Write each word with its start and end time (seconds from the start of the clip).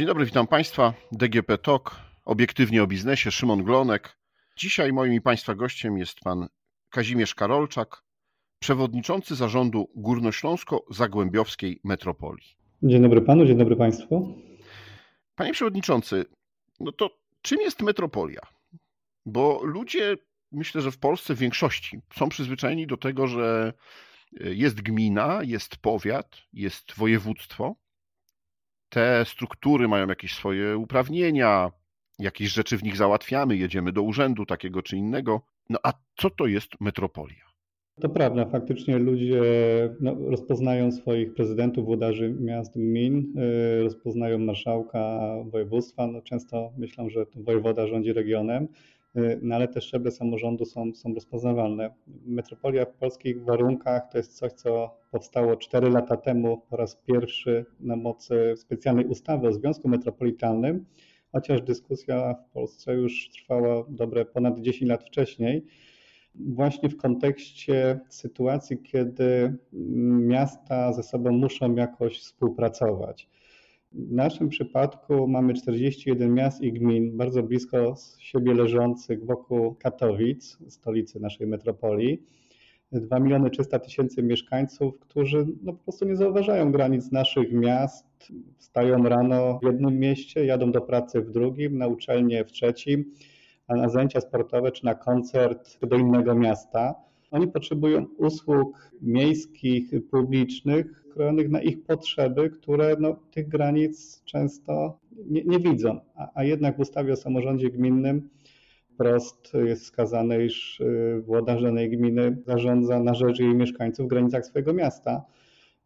Dzień 0.00 0.06
dobry, 0.06 0.24
witam 0.24 0.46
Państwa. 0.46 0.94
DGP 1.12 1.58
Talk, 1.58 1.96
obiektywnie 2.24 2.82
o 2.82 2.86
biznesie, 2.86 3.30
Szymon 3.30 3.64
Glonek. 3.64 4.16
Dzisiaj 4.56 4.92
moim 4.92 5.12
i 5.12 5.20
Państwa 5.20 5.54
gościem 5.54 5.98
jest 5.98 6.20
Pan 6.20 6.48
Kazimierz 6.90 7.34
Karolczak, 7.34 8.02
przewodniczący 8.58 9.34
zarządu 9.34 9.90
Górnośląsko-Zagłębiowskiej 9.96 11.80
Metropolii. 11.84 12.56
Dzień 12.82 13.02
dobry 13.02 13.20
Panu, 13.20 13.46
dzień 13.46 13.58
dobry 13.58 13.76
Państwu. 13.76 14.38
Panie 15.34 15.52
Przewodniczący, 15.52 16.24
no 16.80 16.92
to 16.92 17.10
czym 17.42 17.60
jest 17.60 17.82
metropolia? 17.82 18.40
Bo 19.26 19.60
ludzie, 19.64 20.16
myślę, 20.52 20.82
że 20.82 20.90
w 20.90 20.98
Polsce 20.98 21.34
w 21.34 21.38
większości 21.38 22.00
są 22.14 22.28
przyzwyczajeni 22.28 22.86
do 22.86 22.96
tego, 22.96 23.26
że 23.26 23.72
jest 24.40 24.82
gmina, 24.82 25.40
jest 25.42 25.76
powiat, 25.76 26.36
jest 26.52 26.92
województwo. 26.96 27.74
Te 28.90 29.24
struktury 29.24 29.88
mają 29.88 30.08
jakieś 30.08 30.34
swoje 30.34 30.76
uprawnienia, 30.76 31.70
jakieś 32.18 32.48
rzeczy 32.52 32.78
w 32.78 32.82
nich 32.82 32.96
załatwiamy, 32.96 33.56
jedziemy 33.56 33.92
do 33.92 34.02
urzędu 34.02 34.46
takiego 34.46 34.82
czy 34.82 34.96
innego. 34.96 35.42
No 35.70 35.78
a 35.82 35.92
co 36.16 36.30
to 36.30 36.46
jest 36.46 36.80
metropolia? 36.80 37.50
To 38.00 38.08
prawda, 38.08 38.46
faktycznie 38.46 38.98
ludzie 38.98 39.42
no, 40.00 40.16
rozpoznają 40.30 40.92
swoich 40.92 41.34
prezydentów, 41.34 41.84
włodarzy 41.84 42.34
miast, 42.40 42.78
gmin, 42.78 43.38
y, 43.38 43.82
rozpoznają 43.82 44.38
marszałka 44.38 45.20
województwa. 45.50 46.06
No, 46.06 46.22
często 46.22 46.72
myślą, 46.78 47.08
że 47.10 47.26
wojewoda 47.34 47.86
rządzi 47.86 48.12
regionem, 48.12 48.68
no, 49.42 49.54
ale 49.54 49.68
te 49.68 49.80
szczeble 49.80 50.10
samorządu 50.10 50.64
są, 50.64 50.94
są 50.94 51.14
rozpoznawalne. 51.14 51.94
Metropolia 52.26 52.84
w 52.84 52.92
polskich 52.92 53.44
warunkach 53.44 54.02
to 54.12 54.18
jest 54.18 54.38
coś, 54.38 54.52
co 54.52 54.96
powstało 55.10 55.56
4 55.56 55.90
lata 55.90 56.16
temu 56.16 56.62
po 56.70 56.76
raz 56.76 56.96
pierwszy 56.96 57.66
na 57.80 57.96
mocy 57.96 58.54
specjalnej 58.56 59.06
ustawy 59.06 59.48
o 59.48 59.52
Związku 59.52 59.88
Metropolitalnym, 59.88 60.86
chociaż 61.32 61.62
dyskusja 61.62 62.34
w 62.34 62.52
Polsce 62.52 62.94
już 62.94 63.30
trwała 63.30 63.84
dobre 63.88 64.24
ponad 64.24 64.60
10 64.60 64.90
lat 64.90 65.04
wcześniej 65.04 65.66
właśnie 66.34 66.88
w 66.88 66.96
kontekście 66.96 68.00
sytuacji, 68.08 68.78
kiedy 68.78 69.56
miasta 69.72 70.92
ze 70.92 71.02
sobą 71.02 71.32
muszą 71.32 71.74
jakoś 71.74 72.18
współpracować. 72.18 73.28
W 73.92 74.12
naszym 74.12 74.48
przypadku 74.48 75.28
mamy 75.28 75.54
41 75.54 76.34
miast 76.34 76.62
i 76.62 76.72
gmin 76.72 77.16
bardzo 77.16 77.42
blisko 77.42 77.94
siebie 78.18 78.54
leżących 78.54 79.26
wokół 79.26 79.74
Katowic, 79.74 80.58
stolicy 80.68 81.20
naszej 81.20 81.46
metropolii. 81.46 82.22
2 82.92 83.20
miliony 83.20 83.50
300 83.50 83.78
tysięcy 83.78 84.22
mieszkańców, 84.22 84.98
którzy 84.98 85.46
no 85.62 85.72
po 85.72 85.82
prostu 85.82 86.04
nie 86.04 86.16
zauważają 86.16 86.72
granic 86.72 87.12
naszych 87.12 87.52
miast. 87.52 88.06
Wstają 88.58 89.02
rano 89.02 89.58
w 89.62 89.66
jednym 89.66 89.98
mieście, 89.98 90.44
jadą 90.44 90.72
do 90.72 90.80
pracy 90.80 91.20
w 91.20 91.30
drugim, 91.30 91.78
na 91.78 91.86
uczelnię 91.86 92.44
w 92.44 92.52
trzecim 92.52 93.04
na 93.76 93.88
zajęcia 93.88 94.20
sportowe 94.20 94.72
czy 94.72 94.84
na 94.84 94.94
koncert 94.94 95.86
do 95.86 95.96
innego 95.96 96.34
miasta. 96.34 96.94
Oni 97.30 97.48
potrzebują 97.48 98.06
usług 98.18 98.90
miejskich, 99.02 99.90
publicznych, 100.10 101.04
krojonych 101.10 101.50
na 101.50 101.60
ich 101.60 101.82
potrzeby, 101.82 102.50
które 102.50 102.96
no, 103.00 103.16
tych 103.30 103.48
granic 103.48 104.22
często 104.24 104.98
nie, 105.26 105.44
nie 105.44 105.58
widzą. 105.58 106.00
A, 106.14 106.30
a, 106.34 106.44
jednak 106.44 106.76
w 106.76 106.80
ustawie 106.80 107.12
o 107.12 107.16
samorządzie 107.16 107.70
gminnym 107.70 108.28
wprost 108.94 109.52
jest 109.54 109.82
wskazane, 109.82 110.44
iż 110.44 110.80
y, 110.80 111.22
włodarz 111.26 111.62
danej 111.62 111.90
gminy 111.90 112.36
zarządza 112.46 113.00
na 113.00 113.14
rzecz 113.14 113.38
jej 113.38 113.54
mieszkańców 113.54 114.06
w 114.06 114.08
granicach 114.08 114.46
swojego 114.46 114.72
miasta. 114.72 115.24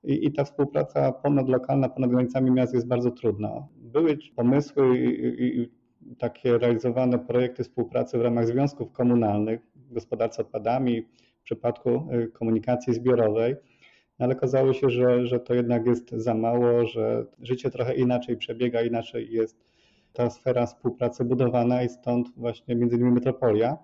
I, 0.05 0.27
i 0.27 0.33
ta 0.33 0.45
współpraca 0.45 1.12
ponadlokalna, 1.12 1.89
ponad 1.89 2.11
granicami 2.11 2.50
miast 2.50 2.75
jest 2.75 2.86
bardzo 2.86 3.11
trudna. 3.11 3.67
Były 3.77 4.18
pomysły 4.36 4.98
i, 4.98 5.61
i 5.61 5.70
takie 6.18 6.58
realizowane 6.58 7.18
projekty 7.18 7.64
współpracy 7.64 8.18
w 8.18 8.20
ramach 8.20 8.46
związków 8.46 8.92
komunalnych 8.92 9.61
gospodarce 9.91 10.42
odpadami, 10.42 11.02
w 11.41 11.42
przypadku 11.45 11.91
y, 11.91 12.29
komunikacji 12.29 12.95
zbiorowej, 12.95 13.56
ale 14.19 14.36
okazało 14.36 14.73
się, 14.73 14.91
że, 14.91 15.27
że 15.27 15.41
to 15.41 15.55
jednak 15.55 15.86
jest 15.86 16.11
za 16.11 16.35
mało, 16.35 16.86
że 16.86 17.27
życie 17.42 17.70
trochę 17.70 17.95
inaczej 17.95 18.36
przebiega, 18.36 18.83
inaczej 18.83 19.33
jest 19.33 19.64
ta 20.13 20.30
sfera 20.30 20.67
współpracy 20.67 21.25
budowana 21.25 21.83
i 21.83 21.89
stąd 21.89 22.29
właśnie 22.36 22.74
między 22.74 22.97
innymi 22.97 23.13
Metropolia, 23.13 23.77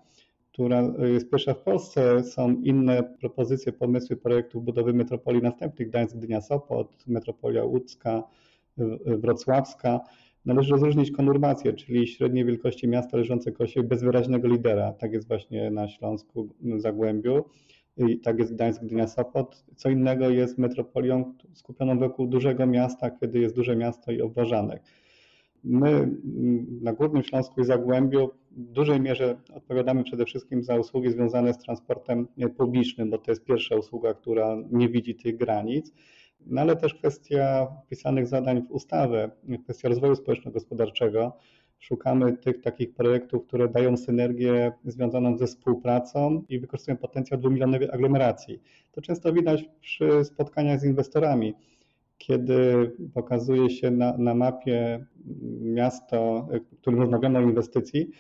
która 0.53 0.83
jest 1.13 1.31
pierwsza 1.31 1.55
w 1.55 1.63
Polsce. 1.63 2.23
Są 2.23 2.55
inne 2.55 3.03
propozycje, 3.21 3.73
pomysły 3.73 4.17
projektów 4.17 4.65
budowy 4.65 4.93
metropolii 4.93 5.43
następnych, 5.43 5.89
Gdańsk, 5.89 6.17
Gdynia, 6.17 6.41
Sopot, 6.41 7.05
metropolia 7.07 7.65
łódzka, 7.65 8.23
wrocławska. 9.07 10.01
Należy 10.45 10.71
rozróżnić 10.71 11.11
konurbację, 11.11 11.73
czyli 11.73 12.07
średniej 12.07 12.45
wielkości 12.45 12.89
miasta 12.89 13.17
leżące 13.17 13.53
koło 13.53 13.67
siebie 13.67 13.89
bez 13.89 14.03
wyraźnego 14.03 14.49
lidera. 14.49 14.93
Tak 14.93 15.13
jest 15.13 15.29
właśnie 15.29 15.71
na 15.71 15.89
Śląsku, 15.89 16.49
Zagłębiu. 16.77 17.45
Tak 18.22 18.38
jest 18.38 18.55
Gdańsk, 18.55 18.83
Gdynia, 18.83 19.06
Sopot. 19.06 19.65
Co 19.77 19.91
innego 19.91 20.31
jest 20.31 20.59
metropolią 20.59 21.34
skupioną 21.53 21.99
wokół 21.99 22.27
dużego 22.27 22.66
miasta, 22.66 23.11
kiedy 23.11 23.38
jest 23.38 23.56
duże 23.56 23.77
miasto 23.77 24.12
i 24.12 24.21
obważanek. 24.21 24.83
My 25.65 26.09
na 26.83 26.93
Górnym 26.93 27.22
Śląsku 27.22 27.60
i 27.60 27.65
Zagłębiu 27.65 28.31
w 28.50 28.72
dużej 28.72 29.00
mierze 29.00 29.41
odpowiadamy 29.55 30.05
przede 30.05 30.25
wszystkim 30.25 30.62
za 30.62 30.77
usługi 30.77 31.10
związane 31.10 31.55
z 31.55 31.59
transportem 31.59 32.28
publicznym, 32.56 33.10
bo 33.10 33.19
to 33.19 33.31
jest 33.31 33.44
pierwsza 33.44 33.77
usługa, 33.77 34.15
która 34.15 34.56
nie 34.71 34.89
widzi 34.89 35.15
tych 35.15 35.37
granic. 35.37 35.93
No 36.47 36.60
ale 36.60 36.77
też 36.77 36.94
kwestia 36.94 37.66
wpisanych 37.87 38.27
zadań 38.27 38.62
w 38.62 38.71
ustawę, 38.71 39.31
kwestia 39.65 39.89
rozwoju 39.89 40.15
społeczno-gospodarczego. 40.15 41.33
Szukamy 41.81 42.37
tych 42.37 42.61
takich 42.61 42.95
projektów, 42.95 43.47
które 43.47 43.69
dają 43.69 43.97
synergię 43.97 44.73
związaną 44.85 45.39
ze 45.39 45.47
współpracą 45.47 46.45
i 46.49 46.59
wykorzystują 46.59 46.97
potencjał 46.97 47.41
dwumilionowej 47.41 47.91
aglomeracji. 47.91 48.63
To 48.93 49.01
często 49.01 49.33
widać 49.33 49.65
przy 49.81 50.25
spotkaniach 50.25 50.81
z 50.81 50.85
inwestorami, 50.85 51.55
kiedy 52.19 52.91
pokazuje 53.15 53.71
się 53.71 53.91
na, 53.91 54.17
na 54.19 54.35
mapie 54.35 55.07
miasto, 55.61 56.49
w 56.73 56.77
którym 56.77 57.01
rozmawiamy 57.01 57.39
o 57.39 57.43
inwestycji, 57.43 58.11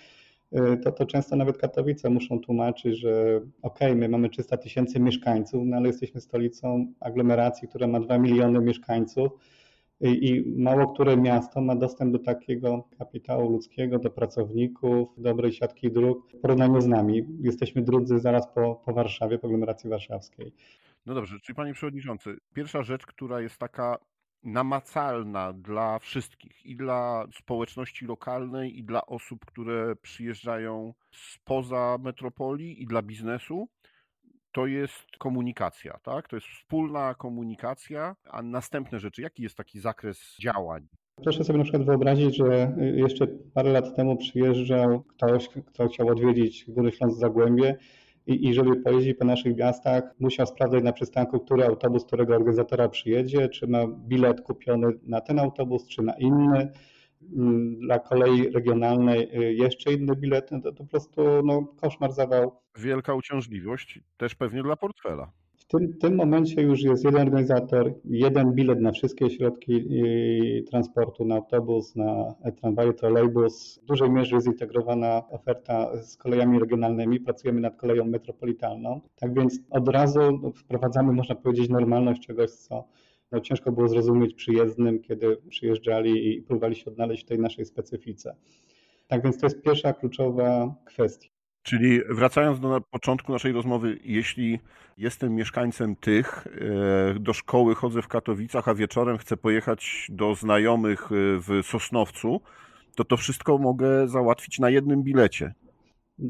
to, 0.82 0.92
to 0.92 1.06
często 1.06 1.36
nawet 1.36 1.58
Katowice 1.58 2.10
muszą 2.10 2.40
tłumaczyć, 2.40 2.98
że 2.98 3.40
ok, 3.62 3.78
my 3.96 4.08
mamy 4.08 4.28
300 4.28 4.56
tysięcy 4.56 5.00
mieszkańców, 5.00 5.62
no 5.66 5.76
ale 5.76 5.86
jesteśmy 5.86 6.20
stolicą 6.20 6.92
aglomeracji, 7.00 7.68
która 7.68 7.86
ma 7.86 8.00
2 8.00 8.18
miliony 8.18 8.60
mieszkańców 8.60 9.30
i, 10.00 10.54
mało 10.56 10.92
które 10.92 11.16
miasto 11.16 11.60
ma 11.60 11.76
dostęp 11.76 12.12
do 12.12 12.18
takiego 12.18 12.88
kapitału 12.98 13.50
ludzkiego, 13.50 13.98
do 13.98 14.10
pracowników, 14.10 15.08
dobrej 15.18 15.52
siatki 15.52 15.92
dróg 15.92 16.32
w 16.32 16.40
porównaniu 16.40 16.80
z 16.80 16.86
nami. 16.86 17.26
Jesteśmy 17.40 17.82
drudzy 17.82 18.18
zaraz 18.18 18.54
po, 18.54 18.74
po 18.74 18.92
Warszawie, 18.92 19.38
po 19.38 19.46
aglomeracji 19.46 19.90
warszawskiej. 19.90 20.52
No 21.06 21.14
dobrze, 21.14 21.36
czyli 21.42 21.56
panie 21.56 21.72
przewodniczący, 21.72 22.36
pierwsza 22.54 22.82
rzecz, 22.82 23.06
która 23.06 23.40
jest 23.40 23.58
taka 23.58 23.98
namacalna 24.42 25.52
dla 25.52 25.98
wszystkich 25.98 26.66
i 26.66 26.76
dla 26.76 27.26
społeczności 27.34 28.06
lokalnej, 28.06 28.78
i 28.78 28.84
dla 28.84 29.06
osób, 29.06 29.44
które 29.44 29.96
przyjeżdżają 29.96 30.94
spoza 31.10 31.98
metropolii, 32.00 32.82
i 32.82 32.86
dla 32.86 33.02
biznesu, 33.02 33.68
to 34.52 34.66
jest 34.66 35.16
komunikacja, 35.18 35.98
tak? 36.02 36.28
To 36.28 36.36
jest 36.36 36.46
wspólna 36.46 37.14
komunikacja, 37.14 38.16
a 38.30 38.42
następne 38.42 38.98
rzeczy, 39.00 39.22
jaki 39.22 39.42
jest 39.42 39.56
taki 39.56 39.80
zakres 39.80 40.36
działań? 40.40 40.88
Proszę 41.22 41.44
sobie 41.44 41.58
na 41.58 41.64
przykład 41.64 41.84
wyobrazić, 41.84 42.36
że 42.36 42.76
jeszcze 42.94 43.26
parę 43.26 43.72
lat 43.72 43.96
temu 43.96 44.16
przyjeżdżał 44.16 45.02
ktoś, 45.02 45.48
kto 45.48 45.88
chciał 45.88 46.08
odwiedzić 46.08 46.64
Góry 46.68 46.92
Śląsk 46.92 47.18
Zagłębie 47.18 47.76
i, 48.26 48.48
i 48.48 48.54
żeby 48.54 48.76
pojeździć 48.76 49.18
po 49.18 49.24
naszych 49.24 49.56
miastach, 49.56 50.14
musiał 50.20 50.46
sprawdzać 50.46 50.84
na 50.84 50.92
przystanku, 50.92 51.40
który 51.40 51.64
autobus, 51.64 52.04
którego 52.04 52.34
organizatora 52.34 52.88
przyjedzie, 52.88 53.48
czy 53.48 53.66
ma 53.66 53.86
bilet 53.86 54.40
kupiony 54.40 54.86
na 55.02 55.20
ten 55.20 55.38
autobus, 55.38 55.88
czy 55.88 56.02
na 56.02 56.14
inny. 56.18 56.72
Mm, 57.36 57.78
dla 57.78 57.98
kolei 57.98 58.50
regionalnej 58.50 59.42
y, 59.42 59.54
jeszcze 59.54 59.92
inny 59.92 60.16
bilet, 60.16 60.50
no 60.50 60.60
to, 60.60 60.72
to 60.72 60.84
po 60.84 60.90
prostu 60.90 61.22
no, 61.44 61.66
koszmar 61.80 62.12
zawał. 62.12 62.52
Wielka 62.78 63.14
uciążliwość 63.14 64.00
też 64.16 64.34
pewnie 64.34 64.62
dla 64.62 64.76
portfela 64.76 65.32
tym, 65.70 65.98
tym 65.98 66.16
momencie 66.16 66.62
już 66.62 66.82
jest 66.82 67.04
jeden 67.04 67.20
organizator, 67.20 67.94
jeden 68.04 68.52
bilet 68.52 68.80
na 68.80 68.92
wszystkie 68.92 69.30
środki 69.30 69.84
transportu, 70.70 71.24
na 71.24 71.34
autobus, 71.34 71.96
na 71.96 72.34
tramwaj, 72.60 72.94
trolejbus. 72.94 73.80
W 73.82 73.84
dużej 73.84 74.10
mierze 74.10 74.34
jest 74.34 74.46
zintegrowana 74.46 75.22
oferta 75.28 76.02
z 76.02 76.16
kolejami 76.16 76.58
regionalnymi. 76.58 77.20
Pracujemy 77.20 77.60
nad 77.60 77.76
koleją 77.76 78.04
metropolitalną. 78.04 79.00
Tak 79.16 79.34
więc 79.34 79.60
od 79.70 79.88
razu 79.88 80.52
wprowadzamy, 80.56 81.12
można 81.12 81.34
powiedzieć, 81.34 81.68
normalność 81.68 82.26
czegoś, 82.26 82.50
co 82.50 82.84
no, 83.32 83.40
ciężko 83.40 83.72
było 83.72 83.88
zrozumieć 83.88 84.34
przyjezdnym, 84.34 85.02
kiedy 85.02 85.36
przyjeżdżali 85.48 86.28
i 86.28 86.42
próbowali 86.42 86.76
się 86.76 86.90
odnaleźć 86.90 87.24
w 87.24 87.28
tej 87.28 87.38
naszej 87.38 87.64
specyfice. 87.64 88.36
Tak 89.08 89.22
więc 89.22 89.38
to 89.38 89.46
jest 89.46 89.62
pierwsza 89.62 89.92
kluczowa 89.92 90.74
kwestia. 90.84 91.28
Czyli 91.62 92.00
wracając 92.10 92.60
do 92.60 92.80
początku 92.80 93.32
naszej 93.32 93.52
rozmowy, 93.52 93.98
jeśli 94.04 94.58
jestem 94.98 95.34
mieszkańcem 95.34 95.96
tych, 95.96 96.46
e, 96.46 97.20
do 97.20 97.32
szkoły 97.32 97.74
chodzę 97.74 98.02
w 98.02 98.08
Katowicach, 98.08 98.68
a 98.68 98.74
wieczorem 98.74 99.18
chcę 99.18 99.36
pojechać 99.36 100.06
do 100.08 100.34
znajomych 100.34 101.12
e, 101.12 101.14
w 101.40 101.66
Sosnowcu, 101.66 102.40
to 102.96 103.04
to 103.04 103.16
wszystko 103.16 103.58
mogę 103.58 104.08
załatwić 104.08 104.58
na 104.58 104.70
jednym 104.70 105.02
bilecie. 105.02 105.54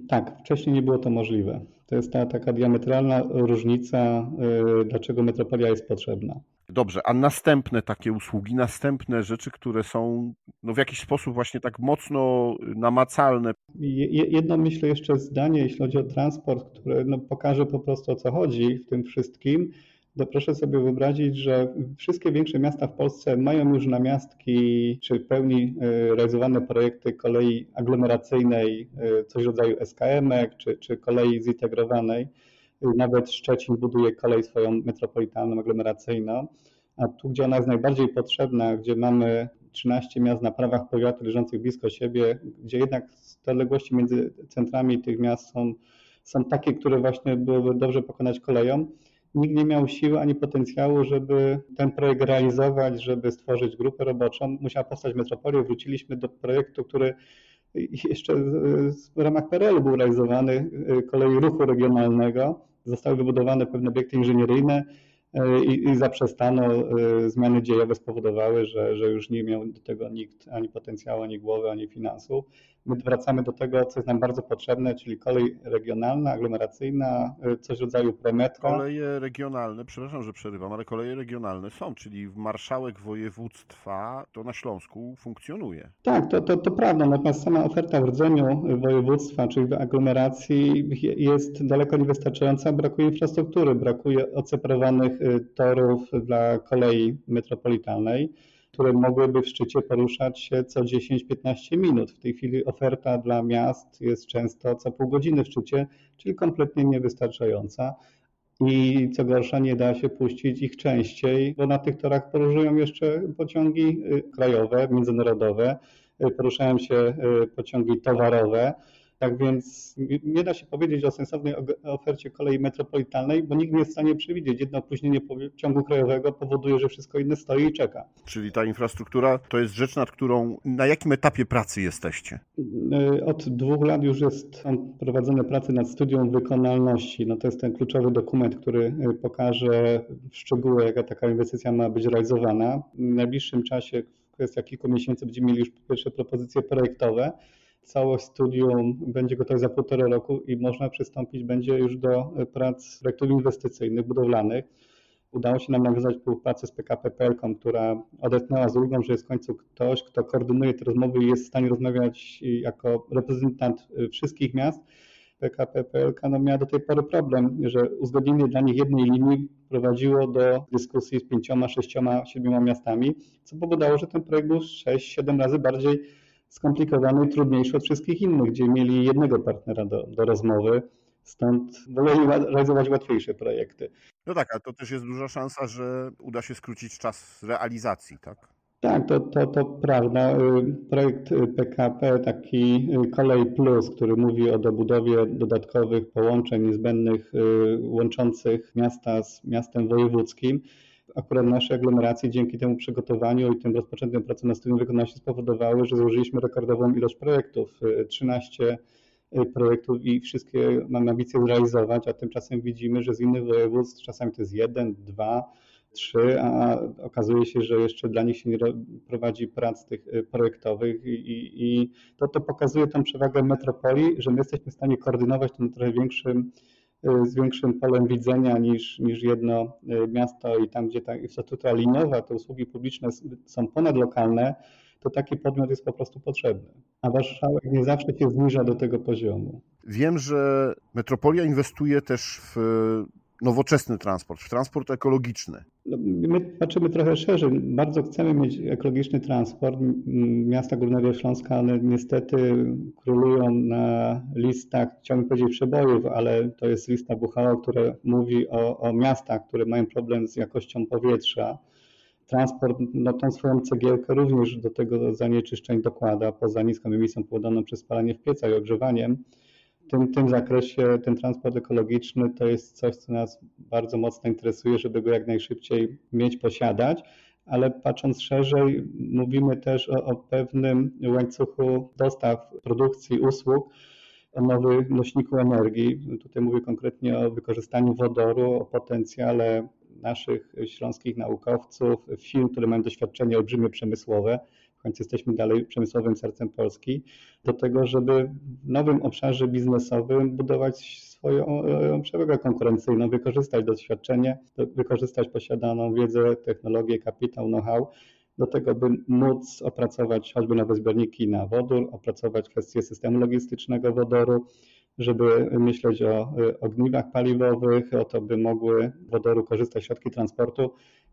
Tak, 0.08 0.38
wcześniej 0.40 0.74
nie 0.74 0.82
było 0.82 0.98
to 0.98 1.10
możliwe. 1.10 1.60
To 1.86 1.96
jest 1.96 2.12
ta 2.12 2.26
taka 2.26 2.52
diametralna 2.52 3.22
różnica, 3.30 3.98
e, 3.98 4.84
dlaczego 4.84 5.22
metropolia 5.22 5.68
jest 5.68 5.88
potrzebna. 5.88 6.40
Dobrze, 6.72 7.00
a 7.06 7.14
następne 7.14 7.82
takie 7.82 8.12
usługi, 8.12 8.54
następne 8.54 9.22
rzeczy, 9.22 9.50
które 9.50 9.82
są 9.82 10.32
no, 10.62 10.74
w 10.74 10.78
jakiś 10.78 11.00
sposób 11.00 11.34
właśnie 11.34 11.60
tak 11.60 11.78
mocno 11.78 12.54
namacalne. 12.76 13.52
Jedno 14.28 14.56
myślę 14.56 14.88
jeszcze 14.88 15.18
zdanie, 15.18 15.60
jeśli 15.60 15.78
chodzi 15.78 15.98
o 15.98 16.02
transport, 16.02 16.80
które 16.80 17.04
no, 17.04 17.18
pokaże 17.18 17.66
po 17.66 17.78
prostu 17.78 18.12
o 18.12 18.16
co 18.16 18.32
chodzi 18.32 18.78
w 18.78 18.86
tym 18.86 19.04
wszystkim. 19.04 19.70
To 20.18 20.26
proszę 20.26 20.54
sobie 20.54 20.80
wyobrazić, 20.80 21.36
że 21.36 21.74
wszystkie 21.96 22.32
większe 22.32 22.58
miasta 22.58 22.86
w 22.86 22.96
Polsce 22.96 23.36
mają 23.36 23.74
już 23.74 23.86
namiastki 23.86 24.98
czy 25.02 25.18
w 25.18 25.26
pełni 25.26 25.74
e, 25.80 26.14
realizowane 26.14 26.60
projekty 26.60 27.12
kolei 27.12 27.66
aglomeracyjnej, 27.74 28.90
e, 28.98 29.24
coś 29.24 29.44
w 29.44 29.46
rodzaju 29.46 29.76
SKM, 29.84 30.32
czy, 30.58 30.76
czy 30.76 30.96
kolei 30.96 31.42
zintegrowanej. 31.42 32.28
Nawet 32.82 33.32
Szczecin 33.32 33.76
buduje 33.76 34.12
kolej 34.12 34.42
swoją 34.42 34.70
metropolitalną, 34.70 35.60
aglomeracyjną, 35.60 36.46
a 36.96 37.08
tu, 37.08 37.28
gdzie 37.28 37.44
ona 37.44 37.56
jest 37.56 37.68
najbardziej 37.68 38.08
potrzebna, 38.08 38.76
gdzie 38.76 38.96
mamy 38.96 39.48
13 39.72 40.20
miast 40.20 40.42
na 40.42 40.50
prawach 40.50 40.88
powiatu 40.88 41.24
leżących 41.24 41.62
blisko 41.62 41.90
siebie, 41.90 42.38
gdzie 42.64 42.78
jednak 42.78 43.04
te 43.42 43.52
odległości 43.52 43.94
między 43.94 44.34
centrami 44.48 45.02
tych 45.02 45.18
miast 45.18 45.52
są, 45.52 45.72
są 46.22 46.44
takie, 46.44 46.74
które 46.74 46.98
właśnie 46.98 47.36
byłoby 47.36 47.74
dobrze 47.74 48.02
pokonać 48.02 48.40
koleją, 48.40 48.86
nikt 49.34 49.54
nie 49.54 49.64
miał 49.64 49.88
siły 49.88 50.20
ani 50.20 50.34
potencjału, 50.34 51.04
żeby 51.04 51.60
ten 51.76 51.92
projekt 51.92 52.22
realizować, 52.22 53.02
żeby 53.02 53.32
stworzyć 53.32 53.76
grupę 53.76 54.04
roboczą. 54.04 54.56
Musiała 54.60 54.84
powstać 54.84 55.14
metropolia. 55.14 55.62
Wróciliśmy 55.62 56.16
do 56.16 56.28
projektu, 56.28 56.84
który 56.84 57.14
jeszcze 58.04 58.34
w 59.16 59.20
ramach 59.20 59.48
PRL 59.48 59.80
był 59.80 59.96
realizowany, 59.96 60.70
kolei 61.10 61.40
ruchu 61.40 61.66
regionalnego 61.66 62.69
zostały 62.84 63.16
wybudowane 63.16 63.66
pewne 63.66 63.88
obiekty 63.88 64.16
inżynieryjne 64.16 64.84
e, 65.34 65.64
i, 65.64 65.88
i 65.88 65.96
zaprzestano. 65.96 66.74
E, 66.74 67.30
zmiany 67.30 67.62
dziejowe 67.62 67.94
spowodowały, 67.94 68.66
że, 68.66 68.96
że 68.96 69.10
już 69.10 69.30
nie 69.30 69.44
miał 69.44 69.66
do 69.66 69.80
tego 69.80 70.08
nikt 70.08 70.48
ani 70.48 70.68
potencjału, 70.68 71.22
ani 71.22 71.38
głowy, 71.38 71.70
ani 71.70 71.88
finansów. 71.88 72.44
My 72.90 72.96
wracamy 72.96 73.42
do 73.42 73.52
tego, 73.52 73.84
co 73.84 74.00
jest 74.00 74.06
nam 74.08 74.18
bardzo 74.18 74.42
potrzebne, 74.42 74.94
czyli 74.94 75.18
kolej 75.18 75.56
regionalna, 75.64 76.30
aglomeracyjna, 76.30 77.34
y, 77.52 77.58
coś 77.58 77.78
w 77.78 77.80
rodzaju 77.80 78.12
premetro. 78.12 78.70
Koleje 78.70 79.18
regionalne, 79.18 79.84
przepraszam, 79.84 80.22
że 80.22 80.32
przerywam, 80.32 80.72
ale 80.72 80.84
koleje 80.84 81.14
regionalne 81.14 81.70
są, 81.70 81.94
czyli 81.94 82.28
marszałek 82.36 83.00
województwa 83.00 84.26
to 84.32 84.44
na 84.44 84.52
Śląsku 84.52 85.14
funkcjonuje. 85.18 85.90
Tak, 86.02 86.30
to, 86.30 86.40
to, 86.40 86.56
to 86.56 86.70
prawda, 86.70 87.06
natomiast 87.06 87.42
sama 87.42 87.64
oferta 87.64 88.00
w 88.00 88.04
rdzeniu 88.04 88.62
województwa, 88.80 89.48
czyli 89.48 89.66
w 89.66 89.72
aglomeracji 89.72 90.90
jest 91.16 91.66
daleko 91.66 91.96
niewystarczająca, 91.96 92.72
brakuje 92.72 93.08
infrastruktury, 93.08 93.74
brakuje 93.74 94.32
oceprowanych 94.32 95.22
y, 95.22 95.40
torów 95.54 96.10
dla 96.22 96.58
kolei 96.58 97.18
metropolitalnej 97.28 98.32
które 98.72 98.92
mogłyby 98.92 99.42
w 99.42 99.48
szczycie 99.48 99.82
poruszać 99.82 100.40
się 100.40 100.64
co 100.64 100.80
10-15 100.80 101.78
minut. 101.78 102.12
W 102.12 102.18
tej 102.18 102.34
chwili 102.34 102.64
oferta 102.64 103.18
dla 103.18 103.42
miast 103.42 104.00
jest 104.00 104.26
często 104.26 104.74
co 104.74 104.92
pół 104.92 105.08
godziny 105.08 105.44
w 105.44 105.46
szczycie, 105.46 105.86
czyli 106.16 106.34
kompletnie 106.34 106.84
niewystarczająca. 106.84 107.94
I 108.66 109.10
co 109.10 109.24
gorsza, 109.24 109.58
nie 109.58 109.76
da 109.76 109.94
się 109.94 110.08
puścić 110.08 110.62
ich 110.62 110.76
częściej, 110.76 111.54
bo 111.54 111.66
na 111.66 111.78
tych 111.78 111.96
torach 111.96 112.30
podróżują 112.30 112.76
jeszcze 112.76 113.22
pociągi 113.36 114.04
y, 114.04 114.22
krajowe, 114.22 114.88
międzynarodowe, 114.90 115.78
y, 116.24 116.30
poruszają 116.30 116.78
się 116.78 117.14
y, 117.42 117.46
pociągi 117.46 118.00
towarowe. 118.00 118.74
Tak 119.20 119.38
więc 119.38 119.94
nie 120.24 120.44
da 120.44 120.54
się 120.54 120.66
powiedzieć 120.66 121.04
o 121.04 121.10
sensownej 121.10 121.54
ofercie 121.82 122.30
kolei 122.30 122.58
metropolitalnej, 122.58 123.42
bo 123.42 123.54
nikt 123.54 123.72
nie 123.72 123.78
jest 123.78 123.90
w 123.90 123.92
stanie 123.92 124.14
przewidzieć. 124.14 124.60
Jedno 124.60 124.78
opóźnienie 124.78 125.20
ciągu 125.56 125.84
krajowego 125.84 126.32
powoduje, 126.32 126.78
że 126.78 126.88
wszystko 126.88 127.18
inne 127.18 127.36
stoi 127.36 127.64
i 127.64 127.72
czeka. 127.72 128.04
Czyli 128.24 128.52
ta 128.52 128.64
infrastruktura 128.64 129.38
to 129.38 129.58
jest 129.58 129.74
rzecz, 129.74 129.96
nad 129.96 130.10
którą 130.10 130.56
na 130.64 130.86
jakim 130.86 131.12
etapie 131.12 131.46
pracy 131.46 131.82
jesteście? 131.82 132.40
Y, 133.18 133.24
od 133.24 133.48
dwóch 133.48 133.86
lat 133.86 134.02
już 134.02 134.20
jest, 134.20 134.64
prowadzone 135.00 135.44
prace 135.44 135.72
nad 135.72 135.88
studium 135.88 136.30
wykonalności. 136.30 137.26
No 137.26 137.36
to 137.36 137.48
jest 137.48 137.60
ten 137.60 137.72
kluczowy 137.72 138.10
dokument, 138.10 138.56
który 138.56 138.94
y, 139.10 139.14
pokaże 139.14 140.04
w 140.30 140.36
szczegóły, 140.36 140.84
jaka 140.84 141.02
taka 141.02 141.30
inwestycja 141.30 141.72
ma 141.72 141.90
być 141.90 142.06
realizowana. 142.06 142.82
W 142.94 142.98
najbliższym 142.98 143.62
czasie, 143.62 144.02
w 144.02 144.32
kwestiach 144.32 144.64
kilku 144.64 144.88
miesięcy, 144.88 145.26
będziemy 145.26 145.46
mieli 145.46 145.58
już 145.58 145.70
pierwsze 145.88 146.10
propozycje 146.10 146.62
projektowe 146.62 147.32
całość 147.82 148.24
studium 148.24 148.98
będzie 149.06 149.36
gotowe 149.36 149.58
za 149.58 149.68
półtora 149.68 150.06
roku 150.06 150.40
i 150.40 150.56
można 150.56 150.88
przystąpić 150.88 151.44
będzie 151.44 151.78
już 151.78 151.96
do 151.96 152.32
prac 152.52 152.98
projektów 153.00 153.30
inwestycyjnych, 153.30 154.06
budowlanych. 154.06 154.64
Udało 155.32 155.58
się 155.58 155.72
nam 155.72 155.82
nawiązać 155.82 156.16
współpracę 156.16 156.66
z 156.66 156.72
PKP 156.72 157.10
PLK, 157.10 157.40
która 157.60 158.02
odetchnęła 158.20 158.68
z 158.68 158.76
ulgą, 158.76 159.02
że 159.02 159.12
jest 159.12 159.24
w 159.24 159.28
końcu 159.28 159.54
ktoś, 159.54 160.02
kto 160.02 160.24
koordynuje 160.24 160.74
te 160.74 160.84
rozmowy 160.84 161.24
i 161.24 161.26
jest 161.26 161.44
w 161.44 161.46
stanie 161.46 161.68
rozmawiać 161.68 162.42
jako 162.42 163.06
reprezentant 163.10 163.88
wszystkich 164.12 164.54
miast. 164.54 164.80
PKP 165.38 165.84
PLK 165.84 166.20
no, 166.30 166.38
miała 166.38 166.58
do 166.58 166.66
tej 166.66 166.80
pory 166.80 167.02
problem, 167.02 167.58
że 167.62 167.90
uzgodnienie 167.90 168.48
dla 168.48 168.60
nich 168.60 168.76
jednej 168.76 169.04
linii 169.04 169.48
prowadziło 169.68 170.26
do 170.26 170.64
dyskusji 170.72 171.20
z 171.20 171.24
pięcioma, 171.24 171.68
sześcioma, 171.68 172.26
siedmioma 172.26 172.60
miastami, 172.60 173.14
co 173.44 173.56
powodowało, 173.56 173.98
że 173.98 174.06
ten 174.06 174.22
projekt 174.22 174.48
był 174.48 174.60
sześć, 174.62 175.12
siedem 175.12 175.40
razy 175.40 175.58
bardziej 175.58 176.02
skomplikowany 176.50 177.26
i 177.26 177.28
trudniejszy 177.28 177.76
od 177.76 177.84
wszystkich 177.84 178.22
innych, 178.22 178.50
gdzie 178.50 178.68
mieli 178.68 179.04
jednego 179.04 179.38
partnera 179.38 179.84
do, 179.84 180.06
do 180.06 180.24
rozmowy, 180.24 180.82
stąd 181.22 181.72
woleli 181.94 182.26
realizować 182.26 182.88
łatwiejsze 182.88 183.34
projekty. 183.34 183.90
No 184.26 184.34
tak, 184.34 184.54
a 184.54 184.60
to 184.60 184.72
też 184.72 184.90
jest 184.90 185.04
duża 185.04 185.28
szansa, 185.28 185.66
że 185.66 186.10
uda 186.18 186.42
się 186.42 186.54
skrócić 186.54 186.98
czas 186.98 187.42
realizacji, 187.42 188.18
tak? 188.20 188.48
Tak, 188.80 189.08
to, 189.08 189.20
to, 189.20 189.46
to 189.46 189.64
prawda. 189.64 190.34
Projekt 190.90 191.28
PKP, 191.56 192.18
taki 192.18 192.88
Kolej 193.12 193.46
Plus, 193.46 193.90
który 193.90 194.16
mówi 194.16 194.50
o 194.50 194.58
dobudowie 194.58 195.26
dodatkowych 195.26 196.10
połączeń 196.10 196.66
niezbędnych 196.66 197.32
łączących 197.80 198.72
miasta 198.76 199.22
z 199.22 199.44
miastem 199.44 199.88
wojewódzkim, 199.88 200.60
akurat 201.14 201.46
nasze 201.46 201.74
aglomeracje 201.74 202.30
dzięki 202.30 202.58
temu 202.58 202.76
przygotowaniu 202.76 203.52
i 203.52 203.58
tym 203.58 203.76
rozpoczętym 203.76 204.22
pracom 204.22 204.48
na 204.48 204.54
studium 204.54 204.78
wykonawczym 204.78 205.16
spowodowały, 205.16 205.86
że 205.86 205.96
złożyliśmy 205.96 206.40
rekordową 206.40 206.94
ilość 206.94 207.16
projektów. 207.16 207.80
13 208.08 208.78
y, 209.32 209.46
projektów 209.46 210.04
i 210.04 210.20
wszystkie 210.20 210.86
mamy 210.88 211.10
ambicje 211.10 211.40
zrealizować, 211.40 212.08
a 212.08 212.12
tymczasem 212.12 212.60
widzimy, 212.60 213.02
że 213.02 213.14
z 213.14 213.20
innych 213.20 213.44
województw 213.44 214.02
czasami 214.02 214.32
to 214.32 214.42
jest 214.42 214.54
jeden, 214.54 214.94
dwa, 214.94 215.52
trzy, 215.92 216.40
a 216.40 216.80
okazuje 217.02 217.46
się, 217.46 217.62
że 217.62 217.74
jeszcze 217.74 218.08
dla 218.08 218.22
nich 218.22 218.36
się 218.36 218.50
nie 218.50 218.58
prowadzi 219.06 219.48
prac 219.48 219.86
tych 219.86 220.06
y, 220.06 220.22
projektowych 220.22 221.04
i, 221.04 221.52
i 221.54 221.90
to, 222.16 222.28
to 222.28 222.40
pokazuje 222.40 222.86
tą 222.86 223.02
przewagę 223.02 223.42
metropolii, 223.42 224.14
że 224.18 224.30
my 224.30 224.38
jesteśmy 224.38 224.72
w 224.72 224.74
stanie 224.74 224.96
koordynować 224.96 225.52
to 225.52 225.64
na 225.64 225.70
trochę 225.70 225.92
większym 225.92 226.50
Y, 226.79 226.79
z 227.02 227.34
większym 227.34 227.80
polem 227.80 228.06
widzenia 228.06 228.58
niż, 228.58 228.98
niż 228.98 229.22
jedno 229.22 229.72
y, 229.82 230.08
miasto 230.08 230.58
i 230.58 230.68
tam, 230.68 230.88
gdzie 230.88 231.00
ta 231.00 231.16
infrastruktura 231.16 231.72
liniowa, 231.72 232.22
te 232.22 232.34
usługi 232.34 232.66
publiczne 232.66 233.08
są 233.46 233.68
ponadlokalne, 233.68 234.54
to 235.00 235.10
taki 235.10 235.36
podmiot 235.36 235.70
jest 235.70 235.84
po 235.84 235.92
prostu 235.92 236.20
potrzebny. 236.20 236.68
A 237.02 237.10
Warszawa 237.10 237.58
nie 237.64 237.84
zawsze 237.84 238.18
się 238.18 238.30
zniża 238.30 238.64
do 238.64 238.74
tego 238.74 238.98
poziomu. 238.98 239.60
Wiem, 239.86 240.18
że 240.18 240.72
metropolia 240.94 241.44
inwestuje 241.44 242.02
też 242.02 242.40
w 242.42 242.56
nowoczesny 243.42 243.98
transport, 243.98 244.40
w 244.40 244.48
transport 244.48 244.90
ekologiczny. 244.90 245.64
No, 245.86 245.96
my 246.28 246.40
patrzymy 246.40 246.90
trochę 246.90 247.16
szerzej. 247.16 247.50
Bardzo 247.60 248.02
chcemy 248.02 248.34
mieć 248.34 248.58
ekologiczny 248.58 249.20
transport. 249.20 249.76
Miasta 250.46 250.76
Górnego 250.76 251.14
Śląska, 251.14 251.58
one 251.58 251.78
niestety 251.78 252.66
królują 252.96 253.50
na 253.50 254.20
listach, 254.34 254.88
chciałbym 255.00 255.28
powiedzieć 255.28 255.50
przebojów, 255.50 256.06
ale 256.06 256.50
to 256.50 256.68
jest 256.68 256.88
lista 256.88 257.14
WHO, 257.14 257.56
która 257.56 257.82
mówi 258.04 258.48
o, 258.48 258.78
o 258.78 258.92
miastach, 258.92 259.46
które 259.48 259.66
mają 259.66 259.86
problem 259.86 260.28
z 260.28 260.36
jakością 260.36 260.86
powietrza. 260.86 261.58
Transport 262.26 262.78
no, 262.94 263.12
tą 263.12 263.30
swoją 263.30 263.60
cegiełkę 263.60 264.14
również 264.14 264.56
do 264.56 264.70
tego 264.70 265.14
zanieczyszczeń 265.14 265.82
dokłada, 265.82 266.32
poza 266.32 266.62
niską 266.62 266.88
emisją 266.88 267.24
powodowaną 267.24 267.64
przez 267.64 267.80
spalanie 267.80 268.14
w 268.14 268.22
piecach 268.22 268.50
i 268.50 268.54
ogrzewaniem 268.54 269.24
tym, 269.90 270.12
tym 270.12 270.28
zakresie 270.28 270.98
ten 271.04 271.16
transport 271.16 271.56
ekologiczny 271.56 272.30
to 272.30 272.46
jest 272.46 272.76
coś, 272.76 272.96
co 272.96 273.12
nas 273.12 273.38
bardzo 273.58 273.98
mocno 273.98 274.30
interesuje, 274.30 274.78
żeby 274.78 275.02
go 275.02 275.10
jak 275.10 275.26
najszybciej 275.26 275.98
mieć, 276.12 276.36
posiadać, 276.36 277.02
ale 277.46 277.70
patrząc 277.70 278.22
szerzej, 278.22 278.88
mówimy 278.94 279.56
też 279.56 279.88
o, 279.88 280.04
o 280.04 280.16
pewnym 280.16 280.98
łańcuchu 281.02 281.88
dostaw, 281.96 282.38
produkcji, 282.62 283.20
usług, 283.20 283.68
o 284.32 284.40
nowym 284.40 284.86
nośniku 284.90 285.38
energii. 285.38 286.18
Tutaj 286.22 286.42
mówię 286.42 286.60
konkretnie 286.60 287.18
o 287.18 287.30
wykorzystaniu 287.30 287.94
wodoru, 287.94 288.52
o 288.52 288.64
potencjale 288.64 289.68
naszych 290.02 290.54
śląskich 290.66 291.16
naukowców, 291.16 292.06
firm, 292.18 292.48
które 292.48 292.66
mają 292.66 292.82
doświadczenie 292.82 293.36
olbrzymie 293.36 293.68
przemysłowe, 293.68 294.38
końcu 294.82 295.02
jesteśmy 295.02 295.34
dalej 295.34 295.66
przemysłowym 295.66 296.16
sercem 296.16 296.48
Polski, 296.48 297.02
do 297.44 297.52
tego, 297.52 297.86
żeby 297.86 298.30
w 298.64 298.68
nowym 298.68 299.02
obszarze 299.02 299.48
biznesowym 299.48 300.36
budować 300.36 301.02
swoją 301.02 301.64
e, 301.64 302.02
przewagę 302.02 302.38
konkurencyjną, 302.38 303.08
wykorzystać 303.08 303.64
doświadczenie, 303.64 304.38
wykorzystać 304.58 305.28
posiadaną 305.28 305.94
wiedzę, 305.94 306.36
technologię, 306.36 306.98
kapitał, 306.98 307.46
know-how, 307.46 307.90
do 308.38 308.46
tego, 308.46 308.74
by 308.74 308.88
móc 309.08 309.62
opracować 309.62 310.32
choćby 310.34 310.54
nowe 310.54 310.74
zbiorniki 310.74 311.28
na 311.28 311.46
wodór, 311.46 311.88
opracować 311.92 312.48
kwestie 312.48 312.82
systemu 312.82 313.18
logistycznego 313.18 313.92
wodoru, 313.92 314.46
żeby 314.98 315.48
myśleć 315.52 316.02
o 316.02 316.34
ogniwach 316.60 317.10
paliwowych, 317.12 317.94
o 317.94 318.04
to, 318.04 318.20
by 318.20 318.36
mogły 318.36 318.92
wodoru 319.08 319.44
korzystać 319.44 319.84
środki 319.84 320.10
transportu, 320.10 320.70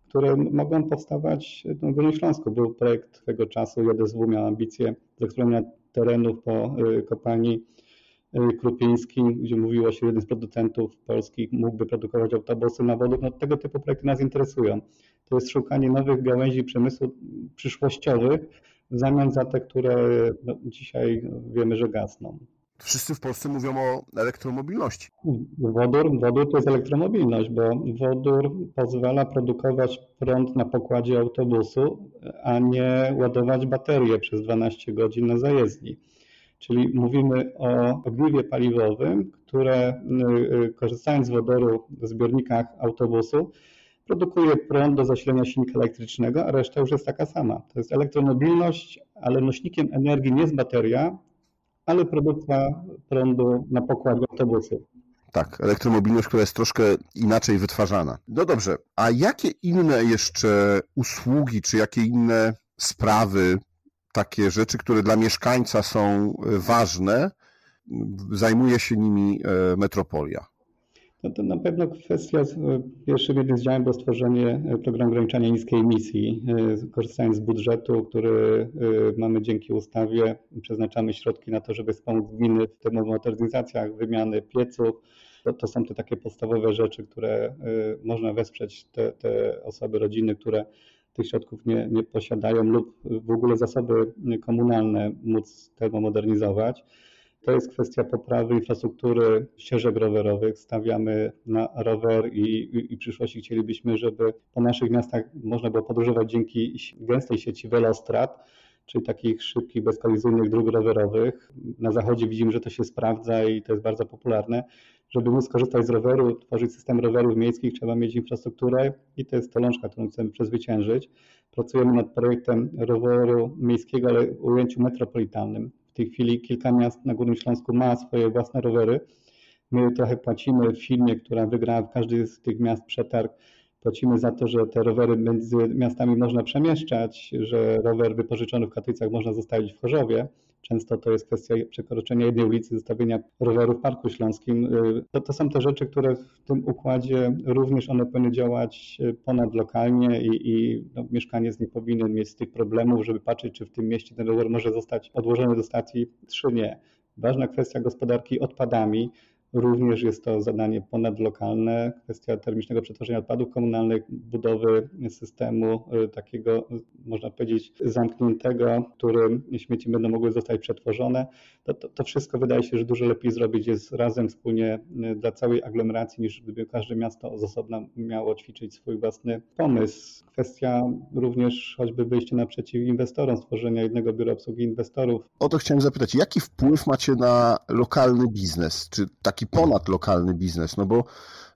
które 0.10 0.36
mogą 0.36 0.84
powstawać 0.84 1.64
no, 1.82 1.92
w 1.92 1.96
Górnym 1.96 2.14
Śląsku. 2.14 2.52
Był 2.52 2.74
projekt 2.74 3.26
tego 3.26 3.46
czasu, 3.46 3.82
JSW 3.84 4.28
miał 4.28 4.48
ambicje 4.48 4.96
zagospodarowania 5.18 5.72
terenów 5.92 6.44
po 6.44 6.76
y, 6.98 7.04
kopalni 7.04 7.64
y, 8.36 8.58
Krupieńskim, 8.58 9.34
gdzie 9.34 9.56
mówiło 9.56 9.92
się, 9.92 10.00
że 10.00 10.06
jeden 10.06 10.22
z 10.22 10.26
producentów 10.26 10.98
polskich 10.98 11.52
mógłby 11.52 11.86
produkować 11.86 12.34
autobusy 12.34 12.84
na 12.84 12.96
wodór. 12.96 13.20
No, 13.22 13.32
tego 13.32 13.58
typu 13.58 13.80
projekty 13.80 14.06
nas 14.06 14.22
interesują. 14.22 14.82
To 15.26 15.36
jest 15.36 15.50
szukanie 15.50 15.90
nowych 15.90 16.24
gałęzi 16.24 16.64
przemysłu 16.64 17.12
przyszłościowych 17.56 18.42
w 18.92 19.00
zamian 19.00 19.32
za 19.32 19.46
te, 19.46 19.62
które 19.62 19.96
no, 20.44 20.58
dzisiaj 20.66 21.30
wiemy, 21.54 21.76
że 21.76 21.90
gasną. 21.90 22.40
Wszyscy 22.80 23.16
w 23.16 23.20
Polsce 23.20 23.50
mówią 23.50 23.78
o 23.78 24.22
elektromobilności. 24.22 25.08
Wodór, 25.58 26.20
wodór 26.20 26.52
to 26.52 26.58
jest 26.58 26.68
elektromobilność, 26.68 27.50
bo 27.50 27.70
wodór 28.00 28.52
pozwala 28.76 29.26
produkować 29.26 30.00
prąd 30.20 30.56
na 30.56 30.66
pokładzie 30.66 31.20
autobusu, 31.20 32.12
a 32.44 32.60
nie 32.60 33.16
ładować 33.18 33.66
baterie 33.66 34.20
przez 34.20 34.42
12 34.42 34.94
godzin 34.94 35.28
na 35.28 35.38
zajezdni. 35.38 35.98
Czyli 36.60 36.92
mówimy 36.94 37.54
o 37.58 38.02
ogniwie 38.04 38.44
paliwowym, 38.44 39.32
które 39.32 39.94
y, 39.94 40.56
y, 40.66 40.74
korzystając 40.74 41.28
z 41.28 41.30
wodoru 41.30 41.84
w 41.90 42.08
zbiornikach 42.08 42.66
autobusu, 42.80 43.52
produkuje 44.06 44.58
prąd 44.58 44.96
do 44.96 45.06
zasilenia 45.06 45.46
silnika 45.46 45.80
elektrycznego, 45.80 46.46
a 46.46 46.52
reszta 46.52 46.82
już 46.82 46.92
jest 46.92 47.06
taka 47.06 47.26
sama. 47.26 47.62
To 47.74 47.80
jest 47.80 47.92
elektromobilność, 47.92 49.00
ale 49.16 49.42
nośnikiem 49.42 49.90
energii 49.92 50.34
nie 50.34 50.42
jest 50.42 50.56
bateria, 50.56 51.18
ale 51.88 52.06
produkcja 52.06 52.70
prądu 53.10 53.68
na 53.72 53.82
pokładzie 53.82 54.26
autobusów. 54.32 54.80
Tak, 55.32 55.62
elektromobilność, 55.62 56.28
która 56.28 56.42
jest 56.42 56.56
troszkę 56.56 56.84
inaczej 57.16 57.58
wytwarzana. 57.58 58.18
No 58.28 58.46
dobrze, 58.46 58.78
a 58.96 59.10
jakie 59.10 59.50
inne 59.64 60.04
jeszcze 60.04 60.80
usługi, 60.96 61.62
czy 61.62 61.78
jakie 61.78 62.02
inne 62.02 62.54
sprawy, 62.78 63.58
takie 64.12 64.52
rzeczy, 64.52 64.78
które 64.78 65.04
dla 65.04 65.16
mieszkańca 65.16 65.84
są 65.84 66.34
ważne, 66.58 67.32
zajmuje 68.32 68.80
się 68.80 68.98
nimi 68.98 69.42
e, 69.44 69.78
metropolia? 69.78 70.46
No 71.24 71.30
to 71.30 71.44
na 71.44 71.58
pewno 71.58 71.88
kwestia, 71.88 72.44
pierwszym 73.06 73.38
jednym 73.38 73.58
z 73.58 73.62
działań 73.62 73.84
było 73.84 73.94
stworzenie 73.94 74.62
programu 74.84 75.12
ograniczania 75.12 75.50
niskiej 75.50 75.80
emisji. 75.80 76.44
E, 76.84 76.88
korzystając 76.88 77.36
z 77.36 77.40
budżetu, 77.40 78.04
który 78.04 78.30
e, 78.62 79.20
mamy 79.20 79.42
dzięki 79.42 79.74
ustawie, 79.74 80.36
przeznaczamy 80.62 81.14
środki 81.14 81.52
na 81.52 81.62
to, 81.62 81.74
żeby 81.74 81.94
wspomóc 81.94 82.32
gminy 82.32 82.68
w 82.68 82.78
termomodernizacjach, 82.78 83.96
wymiany 83.96 84.42
pieców. 84.42 85.02
To, 85.44 85.54
to 85.54 85.68
są 85.68 85.84
te 85.84 85.96
takie 85.96 86.18
podstawowe 86.18 86.74
rzeczy, 86.74 87.04
które 87.08 87.46
e, 87.46 87.54
można 88.04 88.34
wesprzeć 88.34 88.86
te, 88.86 89.12
te 89.12 89.64
osoby, 89.64 90.00
rodziny, 90.00 90.36
które 90.36 90.66
tych 91.14 91.28
środków 91.28 91.66
nie, 91.66 91.88
nie 91.92 92.04
posiadają 92.04 92.64
lub 92.64 92.98
w 93.04 93.32
ogóle 93.32 93.58
zasoby 93.58 94.14
komunalne 94.42 95.12
móc 95.24 95.72
termomodernizować. 95.76 96.84
To 97.42 97.52
jest 97.52 97.72
kwestia 97.72 98.04
poprawy 98.04 98.54
infrastruktury 98.54 99.48
ścieżek 99.58 99.98
rowerowych. 99.98 100.58
Stawiamy 100.58 101.32
na 101.46 101.70
rower 101.76 102.34
i, 102.34 102.42
i, 102.42 102.94
i 102.94 102.96
w 102.96 103.00
przyszłości 103.00 103.40
chcielibyśmy, 103.40 103.98
żeby 103.98 104.34
po 104.54 104.62
naszych 104.62 104.90
miastach 104.90 105.24
można 105.44 105.70
było 105.70 105.84
podróżować 105.84 106.32
dzięki 106.32 106.76
gęstej 107.00 107.38
sieci 107.38 107.68
Velostrad, 107.70 108.50
czyli 108.86 109.04
takich 109.04 109.44
szybkich, 109.44 109.84
bezkolizyjnych 109.84 110.50
dróg 110.50 110.68
rowerowych. 110.68 111.52
Na 111.80 111.92
zachodzie 111.92 112.28
widzimy, 112.28 112.52
że 112.52 112.60
to 112.60 112.70
się 112.70 112.84
sprawdza 112.84 113.44
i 113.44 113.62
to 113.62 113.74
jest 113.74 113.84
bardzo 113.84 114.06
popularne. 114.06 114.64
Żeby 115.10 115.32
móc 115.32 115.50
korzystać 115.50 115.86
z 115.86 115.90
roweru, 115.90 116.36
tworzyć 116.36 116.74
system 116.74 117.00
rowerów 117.00 117.38
miejskich, 117.38 117.74
trzeba 117.74 117.96
mieć 117.96 118.16
infrastrukturę 118.16 118.94
i 119.18 119.26
to 119.26 119.36
jest 119.36 119.54
to 119.54 119.60
którą 119.90 120.10
chcemy 120.10 120.30
przezwyciężyć. 120.30 121.10
Pracujemy 121.52 121.94
nad 121.94 122.14
projektem 122.14 122.70
roweru 122.78 123.56
miejskiego, 123.58 124.10
ale 124.10 124.28
w 124.28 124.46
ujęciu 124.46 124.82
metropolitalnym 124.82 125.72
tej 125.98 126.10
chwili 126.10 126.42
kilka 126.42 126.72
miast 126.72 127.06
na 127.06 127.14
Górnym 127.14 127.36
Śląsku 127.36 127.74
ma 127.74 127.96
swoje 127.96 128.30
własne 128.30 128.62
rowery. 128.62 129.00
My 129.72 129.92
trochę 129.92 130.18
płacimy 130.18 130.76
firmie, 130.76 131.16
która 131.16 131.48
wygrała 131.48 131.82
w 131.82 131.90
każdy 131.92 132.28
z 132.28 132.42
tych 132.42 132.60
miast 132.60 132.86
przetarg. 132.86 133.34
Płacimy 133.82 134.18
za 134.18 134.32
to, 134.32 134.48
że 134.48 134.68
te 134.68 134.84
rowery 134.84 135.18
między 135.18 135.56
miastami 135.56 136.16
można 136.16 136.44
przemieszczać, 136.44 137.32
że 137.40 137.78
rower 137.78 138.16
wypożyczony 138.16 138.68
w 138.68 138.70
Katowicach 138.70 139.12
można 139.12 139.34
zostawić 139.34 139.74
w 139.74 139.82
Chorzowie 139.82 140.28
Często 140.70 140.98
to 140.98 141.12
jest 141.12 141.26
kwestia 141.26 141.56
przekroczenia 141.70 142.26
jednej 142.26 142.46
ulicy, 142.46 142.76
zostawienia 142.76 143.20
roweru 143.40 143.74
w 143.74 143.82
Parku 143.82 144.10
Śląskim. 144.10 144.66
Y, 144.66 145.06
to, 145.12 145.22
to 145.22 145.34
są 145.34 145.50
te 145.50 145.62
rzeczy, 145.62 145.86
które 145.86 146.16
w 146.16 146.44
tym 146.44 146.66
układzie 146.66 147.38
również 147.46 147.90
one 147.90 148.06
powinny 148.06 148.32
działać 148.32 148.98
y, 149.00 149.14
ponadlokalnie 149.14 150.22
i, 150.22 150.50
i 150.50 150.86
no, 150.96 151.06
mieszkaniec 151.12 151.60
nie 151.60 151.68
powinien 151.68 152.14
mieć 152.14 152.36
tych 152.36 152.52
problemów, 152.52 153.06
żeby 153.06 153.20
patrzeć, 153.20 153.54
czy 153.54 153.66
w 153.66 153.72
tym 153.72 153.88
mieście 153.88 154.16
ten 154.16 154.28
rower 154.28 154.50
może 154.50 154.72
zostać 154.74 155.12
odłożony 155.14 155.56
do 155.56 155.64
stacji, 155.64 156.12
czy 156.34 156.54
nie. 156.54 156.80
Ważna 157.18 157.48
kwestia 157.48 157.80
gospodarki 157.80 158.40
odpadami. 158.40 159.12
Również 159.54 160.02
jest 160.02 160.24
to 160.24 160.42
zadanie 160.42 160.82
ponadlokalne, 160.82 161.94
kwestia 162.04 162.38
termicznego 162.38 162.82
przetworzenia 162.82 163.20
odpadów 163.20 163.50
komunalnych, 163.50 164.04
budowy 164.10 164.90
systemu 165.10 165.84
y, 166.06 166.08
takiego, 166.08 166.68
można 167.06 167.30
powiedzieć, 167.30 167.74
zamkniętego, 167.86 168.82
w 168.82 168.94
którym 168.94 169.44
śmieci 169.58 169.90
będą 169.90 170.10
mogły 170.10 170.32
zostać 170.32 170.62
przetworzone. 170.62 171.28
To, 171.64 171.74
to, 171.74 171.90
to, 171.90 172.04
wszystko 172.04 172.38
wydaje 172.38 172.64
się, 172.64 172.78
że 172.78 172.86
dużo 172.86 173.06
lepiej 173.06 173.32
zrobić 173.32 173.68
jest 173.68 173.92
razem, 173.92 174.30
wspólnie 174.30 174.80
y, 175.12 175.16
dla 175.16 175.32
całej 175.32 175.64
aglomeracji, 175.64 176.22
niż 176.24 176.42
gdyby 176.42 176.66
każde 176.66 176.96
miasto 176.96 177.38
z 177.38 177.44
osobna 177.44 177.82
miało 177.96 178.36
ćwiczyć 178.36 178.74
swój 178.74 178.98
własny 178.98 179.42
pomysł. 179.58 180.26
Kwestia 180.32 180.84
również 181.16 181.76
choćby 181.78 182.06
wyjścia 182.06 182.36
naprzeciw 182.36 182.88
inwestorom, 182.88 183.38
stworzenia 183.38 183.84
jednego 183.84 184.14
biura 184.14 184.34
obsługi 184.34 184.64
inwestorów. 184.64 185.22
O 185.40 185.50
to 185.50 185.58
chciałem 185.58 185.82
zapytać, 185.82 186.16
jaki 186.16 186.40
wpływ 186.40 186.88
macie 186.88 187.16
na 187.16 187.58
lokalny 187.70 188.28
biznes? 188.28 188.90
Czy 188.90 189.06
taki 189.38 189.48
ponadlokalny 189.48 190.34
biznes, 190.34 190.78
no 190.78 190.86
bo 190.86 191.04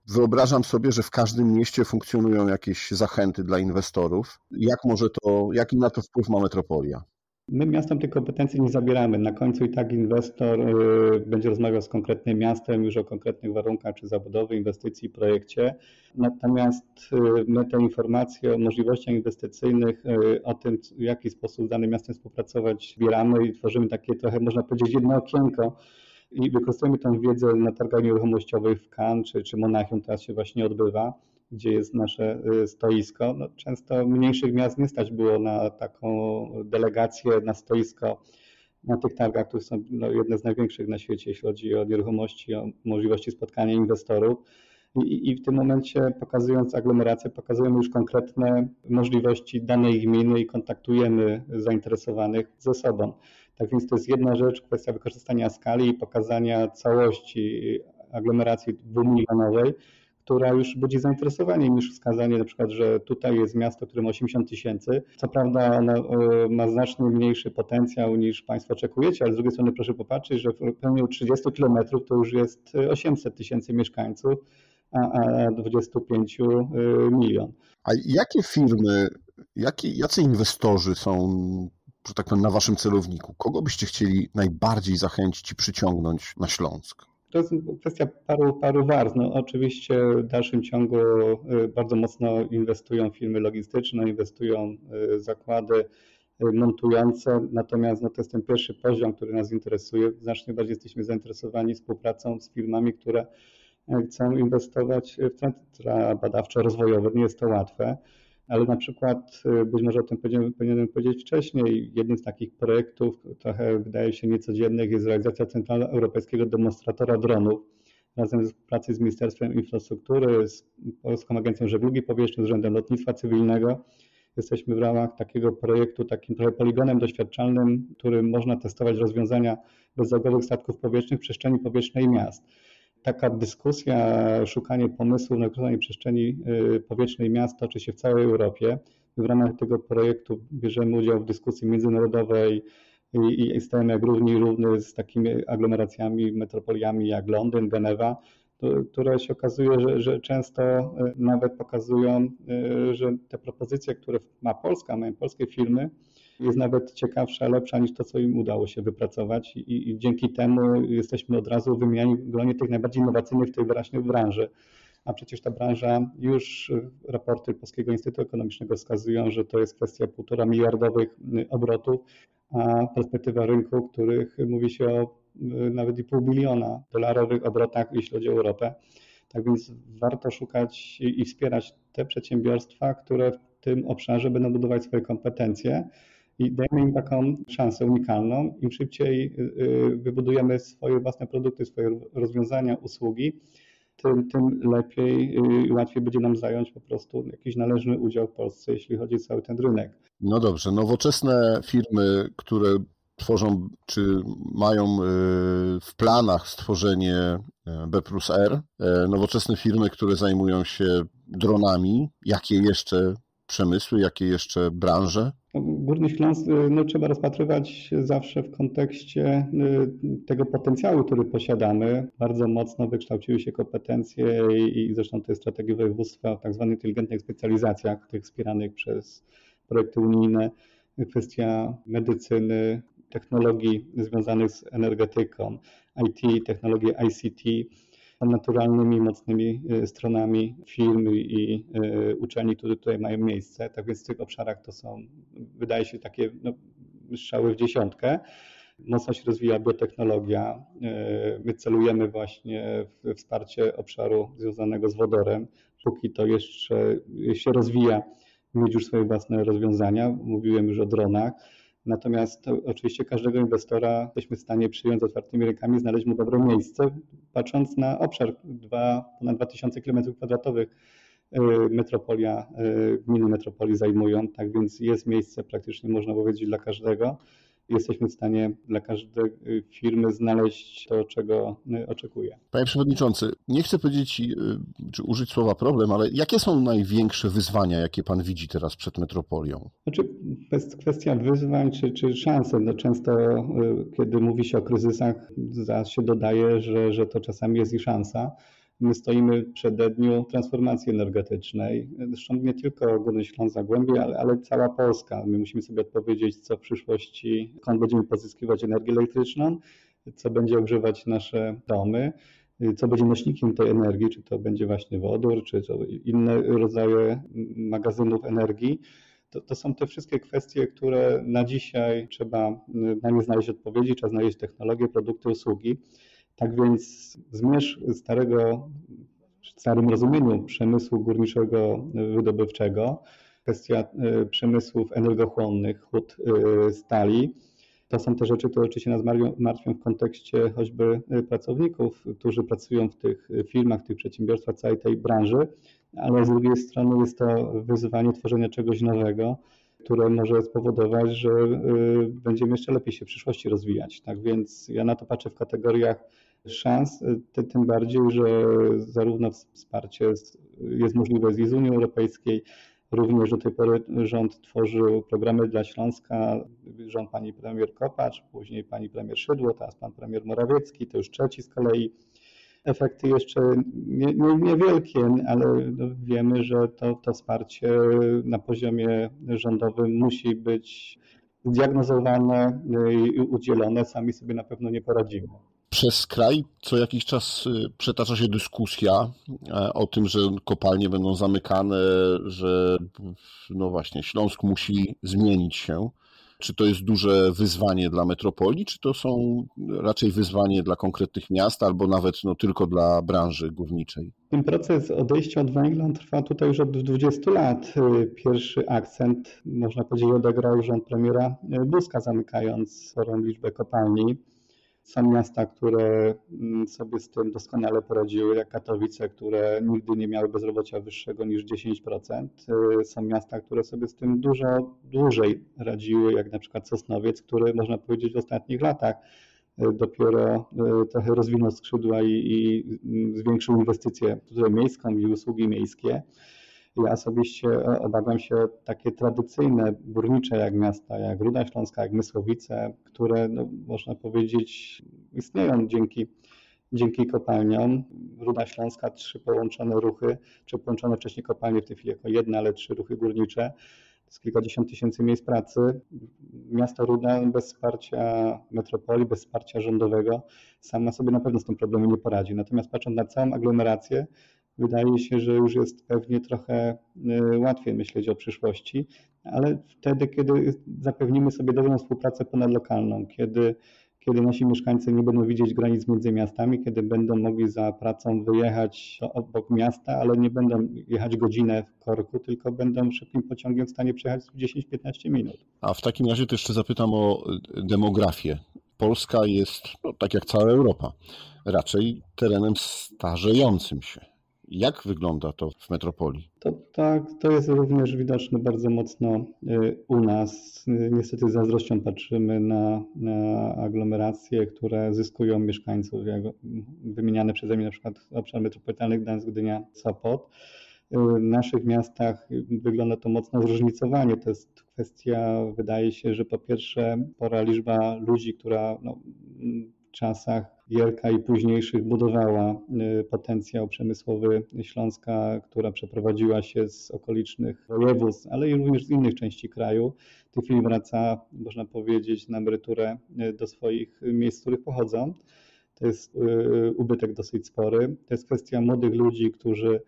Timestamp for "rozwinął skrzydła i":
431.16-432.10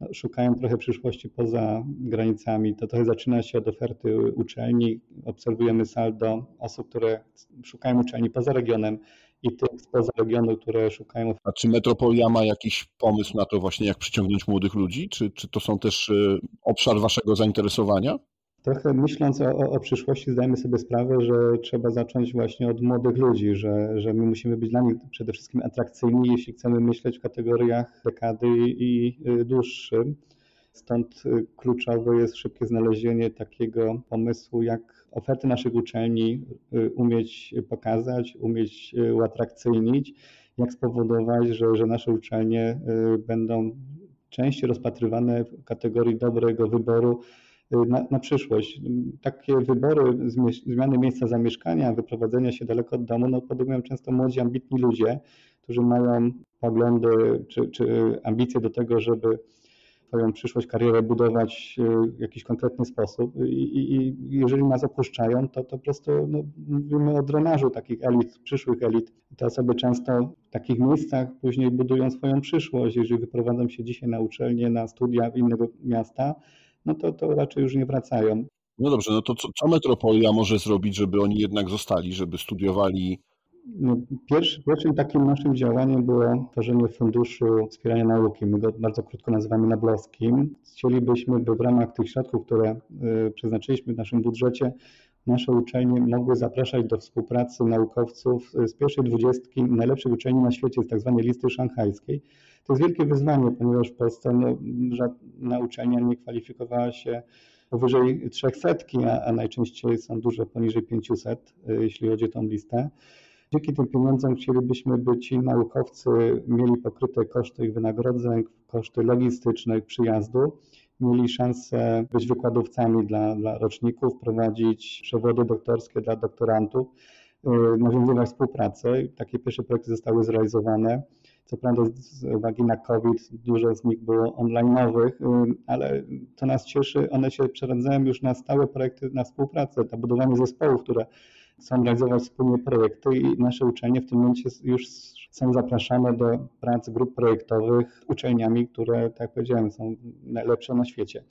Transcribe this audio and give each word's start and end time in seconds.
no, 0.00 0.08
szukają 0.12 0.54
trochę 0.54 0.76
przyszłości 0.76 1.28
poza 1.28 1.84
granicami. 1.86 2.74
To 2.74 2.86
trochę 2.86 3.04
zaczyna 3.04 3.42
się 3.42 3.58
od 3.58 3.68
oferty 3.68 4.32
uczelni. 4.32 5.00
Obserwujemy 5.24 5.86
saldo 5.86 6.46
osób, 6.58 6.88
które 6.88 7.20
szukają 7.64 8.00
uczelni 8.00 8.30
poza 8.30 8.52
regionem 8.52 8.98
i 9.42 9.56
tych 9.56 9.80
spoza 9.80 10.10
regionu, 10.18 10.56
które 10.56 10.90
szukają. 10.90 11.34
A 11.44 11.52
czy 11.52 11.68
metropolia 11.68 12.28
ma 12.28 12.44
jakiś 12.44 12.88
pomysł 12.98 13.36
na 13.36 13.44
to 13.44 13.60
właśnie, 13.60 13.86
jak 13.86 13.98
przyciągnąć 13.98 14.48
młodych 14.48 14.74
ludzi? 14.74 15.08
Czy, 15.08 15.30
czy 15.30 15.48
to 15.48 15.60
są 15.60 15.78
też 15.78 16.08
y, 16.08 16.38
obszar 16.62 17.00
waszego 17.00 17.36
zainteresowania? 17.36 18.18
Trochę 18.62 18.94
myśląc 18.94 19.40
o, 19.40 19.56
o, 19.56 19.80
przyszłości, 19.80 20.30
zdajemy 20.30 20.56
sobie 20.56 20.78
sprawę, 20.78 21.20
że 21.20 21.58
trzeba 21.62 21.90
zacząć 21.90 22.32
właśnie 22.32 22.68
od 22.68 22.80
młodych 22.80 23.16
ludzi, 23.16 23.54
że, 23.54 24.00
że 24.00 24.14
my 24.14 24.26
musimy 24.26 24.56
być 24.56 24.70
dla 24.70 24.80
nich 24.80 24.94
przede 25.10 25.32
wszystkim 25.32 25.62
atrakcyjni, 25.64 26.28
jeśli 26.30 26.52
chcemy 26.52 26.80
myśleć 26.80 27.18
w 27.18 27.22
kategoriach 27.22 28.02
dekady 28.04 28.48
i 28.58 29.18
y, 29.28 29.44
dłuższym. 29.44 30.16
Stąd 30.72 31.22
y, 31.26 31.46
kluczowe 31.56 32.16
jest 32.16 32.36
szybkie 32.36 32.66
znalezienie 32.66 33.30
takiego 33.30 34.02
pomysłu, 34.08 34.62
jak 34.62 35.06
oferty 35.10 35.46
naszych 35.46 35.74
uczelni 35.74 36.44
y, 36.72 36.90
umieć 36.90 37.54
pokazać, 37.68 38.36
umieć 38.40 38.94
y, 38.98 39.14
uatrakcyjnić, 39.14 40.14
jak 40.58 40.72
spowodować, 40.72 41.48
że, 41.48 41.74
że 41.74 41.86
nasze 41.86 42.12
uczelnie 42.12 42.80
będą 43.26 43.76
częściej 44.28 44.68
rozpatrywane 44.68 45.44
w 45.44 45.64
kategorii 45.64 46.16
dobrego 46.16 46.68
wyboru 46.68 47.20
na, 47.70 48.06
na, 48.10 48.18
przyszłość. 48.18 48.80
Takie 49.22 49.56
wybory, 49.56 50.30
zmiany 50.66 50.98
miejsca 50.98 51.26
zamieszkania, 51.26 51.92
wyprowadzenia 51.92 52.52
się 52.52 52.64
daleko 52.64 52.96
od 52.96 53.04
domu, 53.04 53.28
no 53.28 53.40
podejmują 53.40 53.82
często 53.82 54.12
młodzi, 54.12 54.40
ambitni 54.40 54.80
ludzie, 54.80 55.20
którzy 55.62 55.80
mają 55.80 56.30
poglądy 56.60 57.44
czy, 57.48 57.68
czy 57.68 57.84
ambicje 58.24 58.60
do 58.60 58.70
tego, 58.70 59.00
żeby 59.00 59.38
swoją 60.10 60.32
przyszłość, 60.32 60.66
karierę 60.66 61.02
budować 61.02 61.76
e, 61.78 62.06
w 62.06 62.20
jakiś 62.20 62.44
konkretny 62.44 62.84
sposób 62.84 63.34
i, 63.46 63.94
i 63.94 64.16
jeżeli 64.30 64.64
nas 64.64 64.84
opuszczają, 64.84 65.48
to, 65.48 65.64
to 65.64 65.70
po 65.70 65.78
prostu 65.78 66.10
no, 66.28 66.38
mówimy 66.68 67.18
o 67.18 67.22
drenażu 67.22 67.70
takich 67.70 68.04
elit, 68.04 68.38
przyszłych 68.38 68.82
elit. 68.82 69.12
Te 69.36 69.46
osoby 69.46 69.74
często 69.74 70.12
w 70.48 70.50
takich 70.50 70.78
miejscach 70.78 71.28
później 71.40 71.70
budują 71.70 72.10
swoją 72.10 72.40
przyszłość. 72.40 72.96
Jeżeli 72.96 73.20
wyprowadzą 73.20 73.68
się 73.68 73.84
dzisiaj 73.84 74.08
na 74.08 74.20
uczelnię, 74.20 74.70
na 74.70 74.88
studia 74.88 75.28
innego 75.28 75.66
miasta, 75.84 76.34
no 76.84 76.94
to, 76.94 77.12
to 77.12 77.34
raczej 77.34 77.62
już 77.62 77.74
nie 77.74 77.86
wracają. 77.86 78.44
No 78.78 78.90
dobrze, 78.90 79.12
no 79.12 79.22
to 79.22 79.34
co, 79.34 79.48
co 79.60 79.68
metropolia 79.68 80.32
może 80.32 80.58
zrobić, 80.58 80.96
żeby 80.96 81.22
oni 81.22 81.38
jednak 81.38 81.68
zostali, 81.68 82.12
żeby 82.12 82.38
studiowali 82.38 83.20
no, 83.78 83.96
pierwszy, 84.26 84.62
pierwszym 84.62 84.94
takim 84.94 85.26
naszym 85.26 85.56
działaniem 85.56 86.04
było 86.04 86.48
tworzenie 86.52 86.88
Funduszu 86.88 87.66
Wspierania 87.70 88.04
Nauki. 88.04 88.46
My 88.46 88.58
go 88.58 88.72
bardzo 88.78 89.02
krótko 89.02 89.30
nazywamy 89.30 89.66
nablowskim. 89.66 90.54
Chcielibyśmy, 90.72 91.40
by 91.40 91.54
w 91.54 91.60
ramach 91.60 91.92
tych 91.92 92.10
środków, 92.10 92.46
które 92.46 92.76
y, 93.26 93.30
przeznaczyliśmy 93.30 93.94
w 93.94 93.96
naszym 93.96 94.22
budżecie, 94.22 94.72
nasze 95.26 95.52
uczelnie 95.52 96.00
mogły 96.00 96.36
zapraszać 96.36 96.86
do 96.86 96.98
współpracy 96.98 97.64
naukowców 97.64 98.52
z 98.64 98.74
pierwszej 98.74 99.04
dwudziestki 99.04 99.62
najlepszych 99.62 100.12
uczelni 100.12 100.42
na 100.42 100.50
świecie, 100.50 100.82
z 100.82 100.86
tak 100.86 101.00
zwanej 101.00 101.24
listy 101.24 101.50
szanghajskiej. 101.50 102.22
To 102.64 102.72
jest 102.72 102.82
wielkie 102.82 103.04
wyzwanie, 103.04 103.52
ponieważ 103.58 103.88
w 103.88 103.94
Polsce 103.94 104.32
no, 104.32 104.56
żadna 104.90 105.58
uczelnia 105.58 106.00
nie 106.00 106.16
kwalifikowała 106.16 106.92
się 106.92 107.22
powyżej 107.70 108.30
300, 108.30 108.74
a, 109.06 109.24
a 109.24 109.32
najczęściej 109.32 109.98
są 109.98 110.20
duże 110.20 110.46
poniżej 110.46 110.82
500, 110.82 111.54
y, 111.68 111.82
jeśli 111.82 112.08
chodzi 112.08 112.24
o 112.24 112.28
tą 112.28 112.42
listę. 112.42 112.90
Dzięki 113.52 113.72
tym 113.72 113.86
pieniądzom 113.86 114.34
chcielibyśmy, 114.34 114.98
by 114.98 115.18
ci 115.18 115.38
naukowcy 115.38 116.10
mieli 116.48 116.76
pokryte 116.76 117.24
koszty 117.24 117.66
ich 117.66 117.74
wynagrodzeń, 117.74 118.44
koszty 118.66 119.02
logistyczne 119.02 119.82
przyjazdu, 119.82 120.52
mieli 121.00 121.28
szansę 121.28 122.06
być 122.12 122.26
wykładowcami 122.26 123.06
dla, 123.06 123.36
dla 123.36 123.58
roczników, 123.58 124.12
prowadzić 124.20 125.00
przewody 125.02 125.44
doktorskie 125.44 126.00
dla 126.00 126.16
doktorantów, 126.16 126.86
y, 127.44 127.50
nawiązywać 127.78 128.28
współpracę. 128.28 129.08
Takie 129.16 129.38
pierwsze 129.38 129.62
projekty 129.62 129.90
zostały 129.90 130.24
zrealizowane. 130.24 131.02
Co 131.44 131.56
prawda 131.56 131.82
z 131.94 132.24
uwagi 132.24 132.62
na 132.62 132.76
COVID 132.76 133.28
dużo 133.32 133.74
z 133.74 133.84
nich 133.84 134.00
było 134.00 134.24
online'owych, 134.24 135.10
y, 135.10 135.54
ale 135.66 136.02
to 136.36 136.46
nas 136.46 136.64
cieszy. 136.64 137.10
One 137.10 137.30
się 137.30 137.48
przeradzają 137.48 138.04
już 138.04 138.22
na 138.22 138.34
stałe 138.34 138.66
projekty, 138.66 139.10
na 139.12 139.24
współpracę, 139.24 139.84
na 139.92 139.98
budowanie 139.98 140.36
zespołów, 140.36 140.82
które 140.82 141.06
chcą 141.60 141.84
realizować 141.84 142.22
wspólnie 142.22 142.58
projekty 142.58 143.16
i 143.16 143.38
nasze 143.38 143.66
uczelnie 143.66 144.00
w 144.00 144.06
tym 144.10 144.18
momencie 144.18 144.50
już 144.62 144.86
są 145.30 145.52
zapraszane 145.52 146.16
do 146.16 146.26
prac 146.60 146.90
grup 146.90 147.14
projektowych 147.14 148.02
uczelniami, 148.06 148.68
które, 148.68 149.10
tak 149.10 149.20
jak 149.20 149.32
powiedziałem, 149.32 149.70
są 149.70 149.96
najlepsze 150.22 150.74
na 150.74 150.84
świecie. 150.84 151.24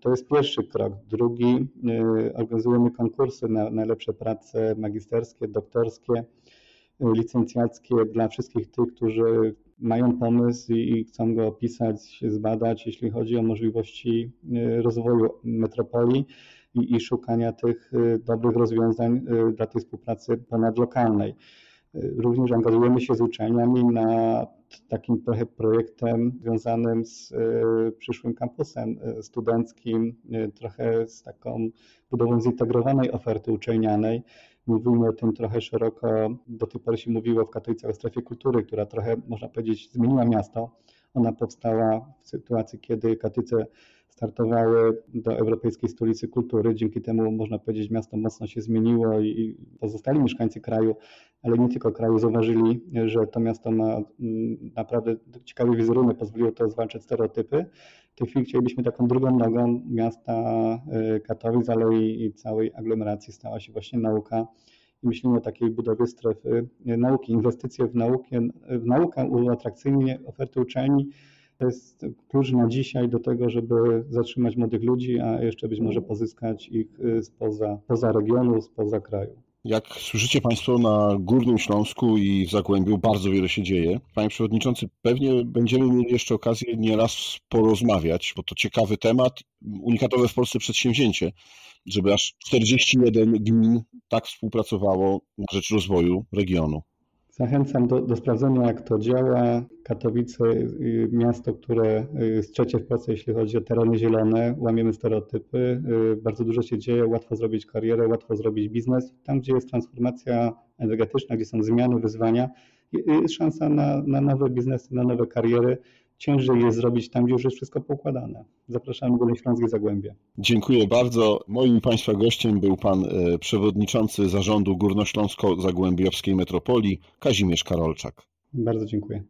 To 0.00 0.10
jest 0.10 0.28
pierwszy 0.28 0.64
krok. 0.64 0.92
Drugi, 1.08 1.68
y, 2.28 2.34
organizujemy 2.34 2.90
konkursy 2.90 3.48
na 3.48 3.70
najlepsze 3.70 4.12
prace 4.12 4.74
magisterskie, 4.78 5.48
doktorskie, 5.48 6.12
y, 6.14 6.24
licencjackie 7.00 7.94
dla 8.12 8.28
wszystkich 8.28 8.70
tych, 8.70 8.94
którzy 8.94 9.54
mają 9.78 10.18
pomysł 10.18 10.72
i 10.72 11.04
chcą 11.04 11.34
go 11.34 11.46
opisać, 11.46 12.20
zbadać, 12.28 12.86
jeśli 12.86 13.10
chodzi 13.10 13.36
o 13.36 13.42
możliwości 13.42 14.30
y, 14.78 14.82
rozwoju 14.82 15.30
metropolii 15.44 16.26
i, 16.74 16.96
i 16.96 17.00
szukania 17.00 17.52
tych 17.52 17.92
y, 17.94 18.18
dobrych 18.18 18.56
rozwiązań 18.56 19.16
y, 19.50 19.52
dla 19.52 19.66
tej 19.66 19.80
współpracy 19.80 20.38
ponadlokalnej. 20.38 21.34
Y, 21.94 22.14
również 22.16 22.52
angażujemy 22.52 23.00
się 23.00 23.14
z 23.14 23.20
uczelniami 23.20 23.84
na 23.84 24.46
takim 24.88 25.22
trochę 25.22 25.46
projektem 25.46 26.32
związanym 26.40 27.04
z 27.04 27.34
przyszłym 27.98 28.34
kampusem 28.34 28.98
studenckim, 29.22 30.14
trochę 30.54 31.06
z 31.06 31.22
taką 31.22 31.68
budową 32.10 32.40
zintegrowanej 32.40 33.12
oferty 33.12 33.52
uczelnianej. 33.52 34.22
Mówimy 34.66 35.08
o 35.08 35.12
tym 35.12 35.32
trochę 35.32 35.60
szeroko. 35.60 36.06
Do 36.46 36.66
tej 36.66 36.80
pory 36.80 36.96
się 36.96 37.10
mówiło 37.10 37.44
w 37.44 37.50
Katowicach 37.50 37.90
o 37.90 37.94
strefie 37.94 38.22
kultury, 38.22 38.62
która 38.62 38.86
trochę, 38.86 39.16
można 39.28 39.48
powiedzieć, 39.48 39.92
zmieniła 39.92 40.24
miasto. 40.24 40.70
Ona 41.14 41.32
powstała 41.32 42.14
w 42.22 42.28
sytuacji, 42.28 42.78
kiedy 42.78 43.16
Katowice 43.16 43.66
startowały 44.12 45.02
do 45.14 45.38
Europejskiej 45.38 45.88
Stolicy 45.88 46.28
Kultury. 46.28 46.74
Dzięki 46.74 47.02
temu 47.02 47.32
można 47.32 47.58
powiedzieć, 47.58 47.90
miasto 47.90 48.16
mocno 48.16 48.46
się 48.46 48.60
zmieniło 48.60 49.20
i 49.20 49.56
pozostali 49.80 50.20
mieszkańcy 50.20 50.60
kraju, 50.60 50.96
ale 51.42 51.58
nie 51.58 51.68
tylko 51.68 51.92
kraju, 51.92 52.18
zauważyli, 52.18 52.80
że 53.04 53.26
to 53.26 53.40
miasto 53.40 53.70
ma 53.70 53.84
mm, 53.94 54.70
naprawdę 54.76 55.16
ciekawy 55.44 55.76
wizerunek, 55.76 56.16
pozwoliło 56.16 56.52
to 56.52 56.68
zwalczać 56.70 57.02
stereotypy. 57.02 57.66
W 58.12 58.14
tej 58.14 58.28
chwili 58.28 58.44
chcielibyśmy 58.44 58.82
taką 58.82 59.06
drugą 59.06 59.38
nogą 59.38 59.82
miasta 59.86 60.34
y, 61.16 61.20
Katowic, 61.20 61.68
ale 61.68 61.96
i 61.96 62.32
całej 62.32 62.72
aglomeracji 62.74 63.32
stała 63.32 63.60
się 63.60 63.72
właśnie 63.72 63.98
nauka 63.98 64.46
myślimy 65.02 65.36
o 65.36 65.40
takiej 65.40 65.70
budowie 65.70 66.06
strefy 66.06 66.68
y, 66.86 66.96
nauki. 66.96 67.32
Inwestycje 67.32 67.86
w 67.86 67.94
naukę, 67.94 68.40
w 68.68 68.86
naukę 68.86 69.24
uatrakcyjnienie 69.24 70.18
oferty 70.26 70.60
uczelni 70.60 71.08
to 71.62 71.66
jest 71.66 72.06
klucz 72.28 72.52
na 72.52 72.68
dzisiaj 72.68 73.08
do 73.08 73.18
tego, 73.18 73.50
żeby 73.50 74.04
zatrzymać 74.10 74.56
młodych 74.56 74.82
ludzi, 74.82 75.20
a 75.20 75.42
jeszcze 75.42 75.68
być 75.68 75.80
może 75.80 76.02
pozyskać 76.02 76.68
ich 76.68 77.00
y, 77.00 77.22
spoza, 77.22 77.78
poza 77.86 78.12
regionu, 78.12 78.62
spoza 78.62 79.00
kraju. 79.00 79.42
Jak 79.64 79.86
słyszycie 79.86 80.40
Państwo, 80.40 80.78
na 80.78 81.16
Górnym 81.20 81.58
Śląsku 81.58 82.18
i 82.18 82.46
w 82.46 82.50
Zagłębiu 82.50 82.98
bardzo 82.98 83.30
wiele 83.30 83.48
się 83.48 83.62
dzieje. 83.62 84.00
Panie 84.14 84.28
Przewodniczący, 84.28 84.88
pewnie 85.02 85.44
będziemy 85.44 85.86
mieli 85.92 86.12
jeszcze 86.12 86.34
okazję 86.34 86.76
nieraz 86.76 87.38
porozmawiać, 87.48 88.32
bo 88.36 88.42
to 88.42 88.54
ciekawy 88.54 88.96
temat, 88.96 89.40
unikatowe 89.82 90.28
w 90.28 90.34
Polsce 90.34 90.58
przedsięwzięcie, 90.58 91.32
żeby 91.86 92.14
aż 92.14 92.34
41 92.38 93.32
gmin 93.32 93.80
tak 94.08 94.26
współpracowało 94.26 95.20
na 95.38 95.46
rzecz 95.52 95.70
rozwoju 95.70 96.24
regionu. 96.32 96.82
Zachęcam 97.32 97.88
do, 97.88 98.00
do 98.00 98.16
sprawdzenia, 98.16 98.66
jak 98.66 98.80
to 98.80 98.98
działa. 98.98 99.62
Katowice, 99.82 100.44
y, 100.44 101.08
miasto, 101.12 101.54
które 101.54 102.06
jest 102.14 102.52
trzecie 102.52 102.78
w 102.78 102.86
Polsce, 102.86 103.12
jeśli 103.12 103.34
chodzi 103.34 103.58
o 103.58 103.60
tereny 103.60 103.98
zielone, 103.98 104.54
łamiemy 104.58 104.92
stereotypy. 104.92 105.82
Y, 106.12 106.16
bardzo 106.16 106.44
dużo 106.44 106.62
się 106.62 106.78
dzieje, 106.78 107.06
łatwo 107.06 107.36
zrobić 107.36 107.66
karierę, 107.66 108.08
łatwo 108.08 108.36
zrobić 108.36 108.68
biznes. 108.68 109.14
Tam, 109.24 109.40
gdzie 109.40 109.54
jest 109.54 109.70
transformacja 109.70 110.52
energetyczna, 110.78 111.36
gdzie 111.36 111.44
są 111.44 111.62
zmiany, 111.62 112.00
wyzwania, 112.00 112.50
jest 112.92 113.34
szansa 113.34 113.68
na, 113.68 114.02
na 114.06 114.20
nowe 114.20 114.50
biznesy, 114.50 114.94
na 114.94 115.02
nowe 115.02 115.26
kariery 115.26 115.78
ciężej 116.22 116.60
jest 116.60 116.76
zrobić 116.76 117.10
tam, 117.10 117.24
gdzie 117.24 117.32
już 117.32 117.44
jest 117.44 117.56
wszystko 117.56 117.80
poukładane. 117.80 118.44
Zapraszamy 118.68 119.18
Górne 119.18 119.36
Śląskie 119.36 119.68
Zagłębie. 119.68 120.14
Dziękuję 120.38 120.86
bardzo. 120.86 121.44
Moim 121.48 121.80
Państwa 121.80 122.12
gościem 122.12 122.60
był 122.60 122.76
Pan 122.76 123.04
e, 123.04 123.38
Przewodniczący 123.38 124.28
Zarządu 124.28 124.76
Górnośląsko-Zagłębiowskiej 124.76 126.34
Metropolii 126.34 127.00
Kazimierz 127.18 127.64
Karolczak. 127.64 128.22
Bardzo 128.52 128.86
dziękuję. 128.86 129.22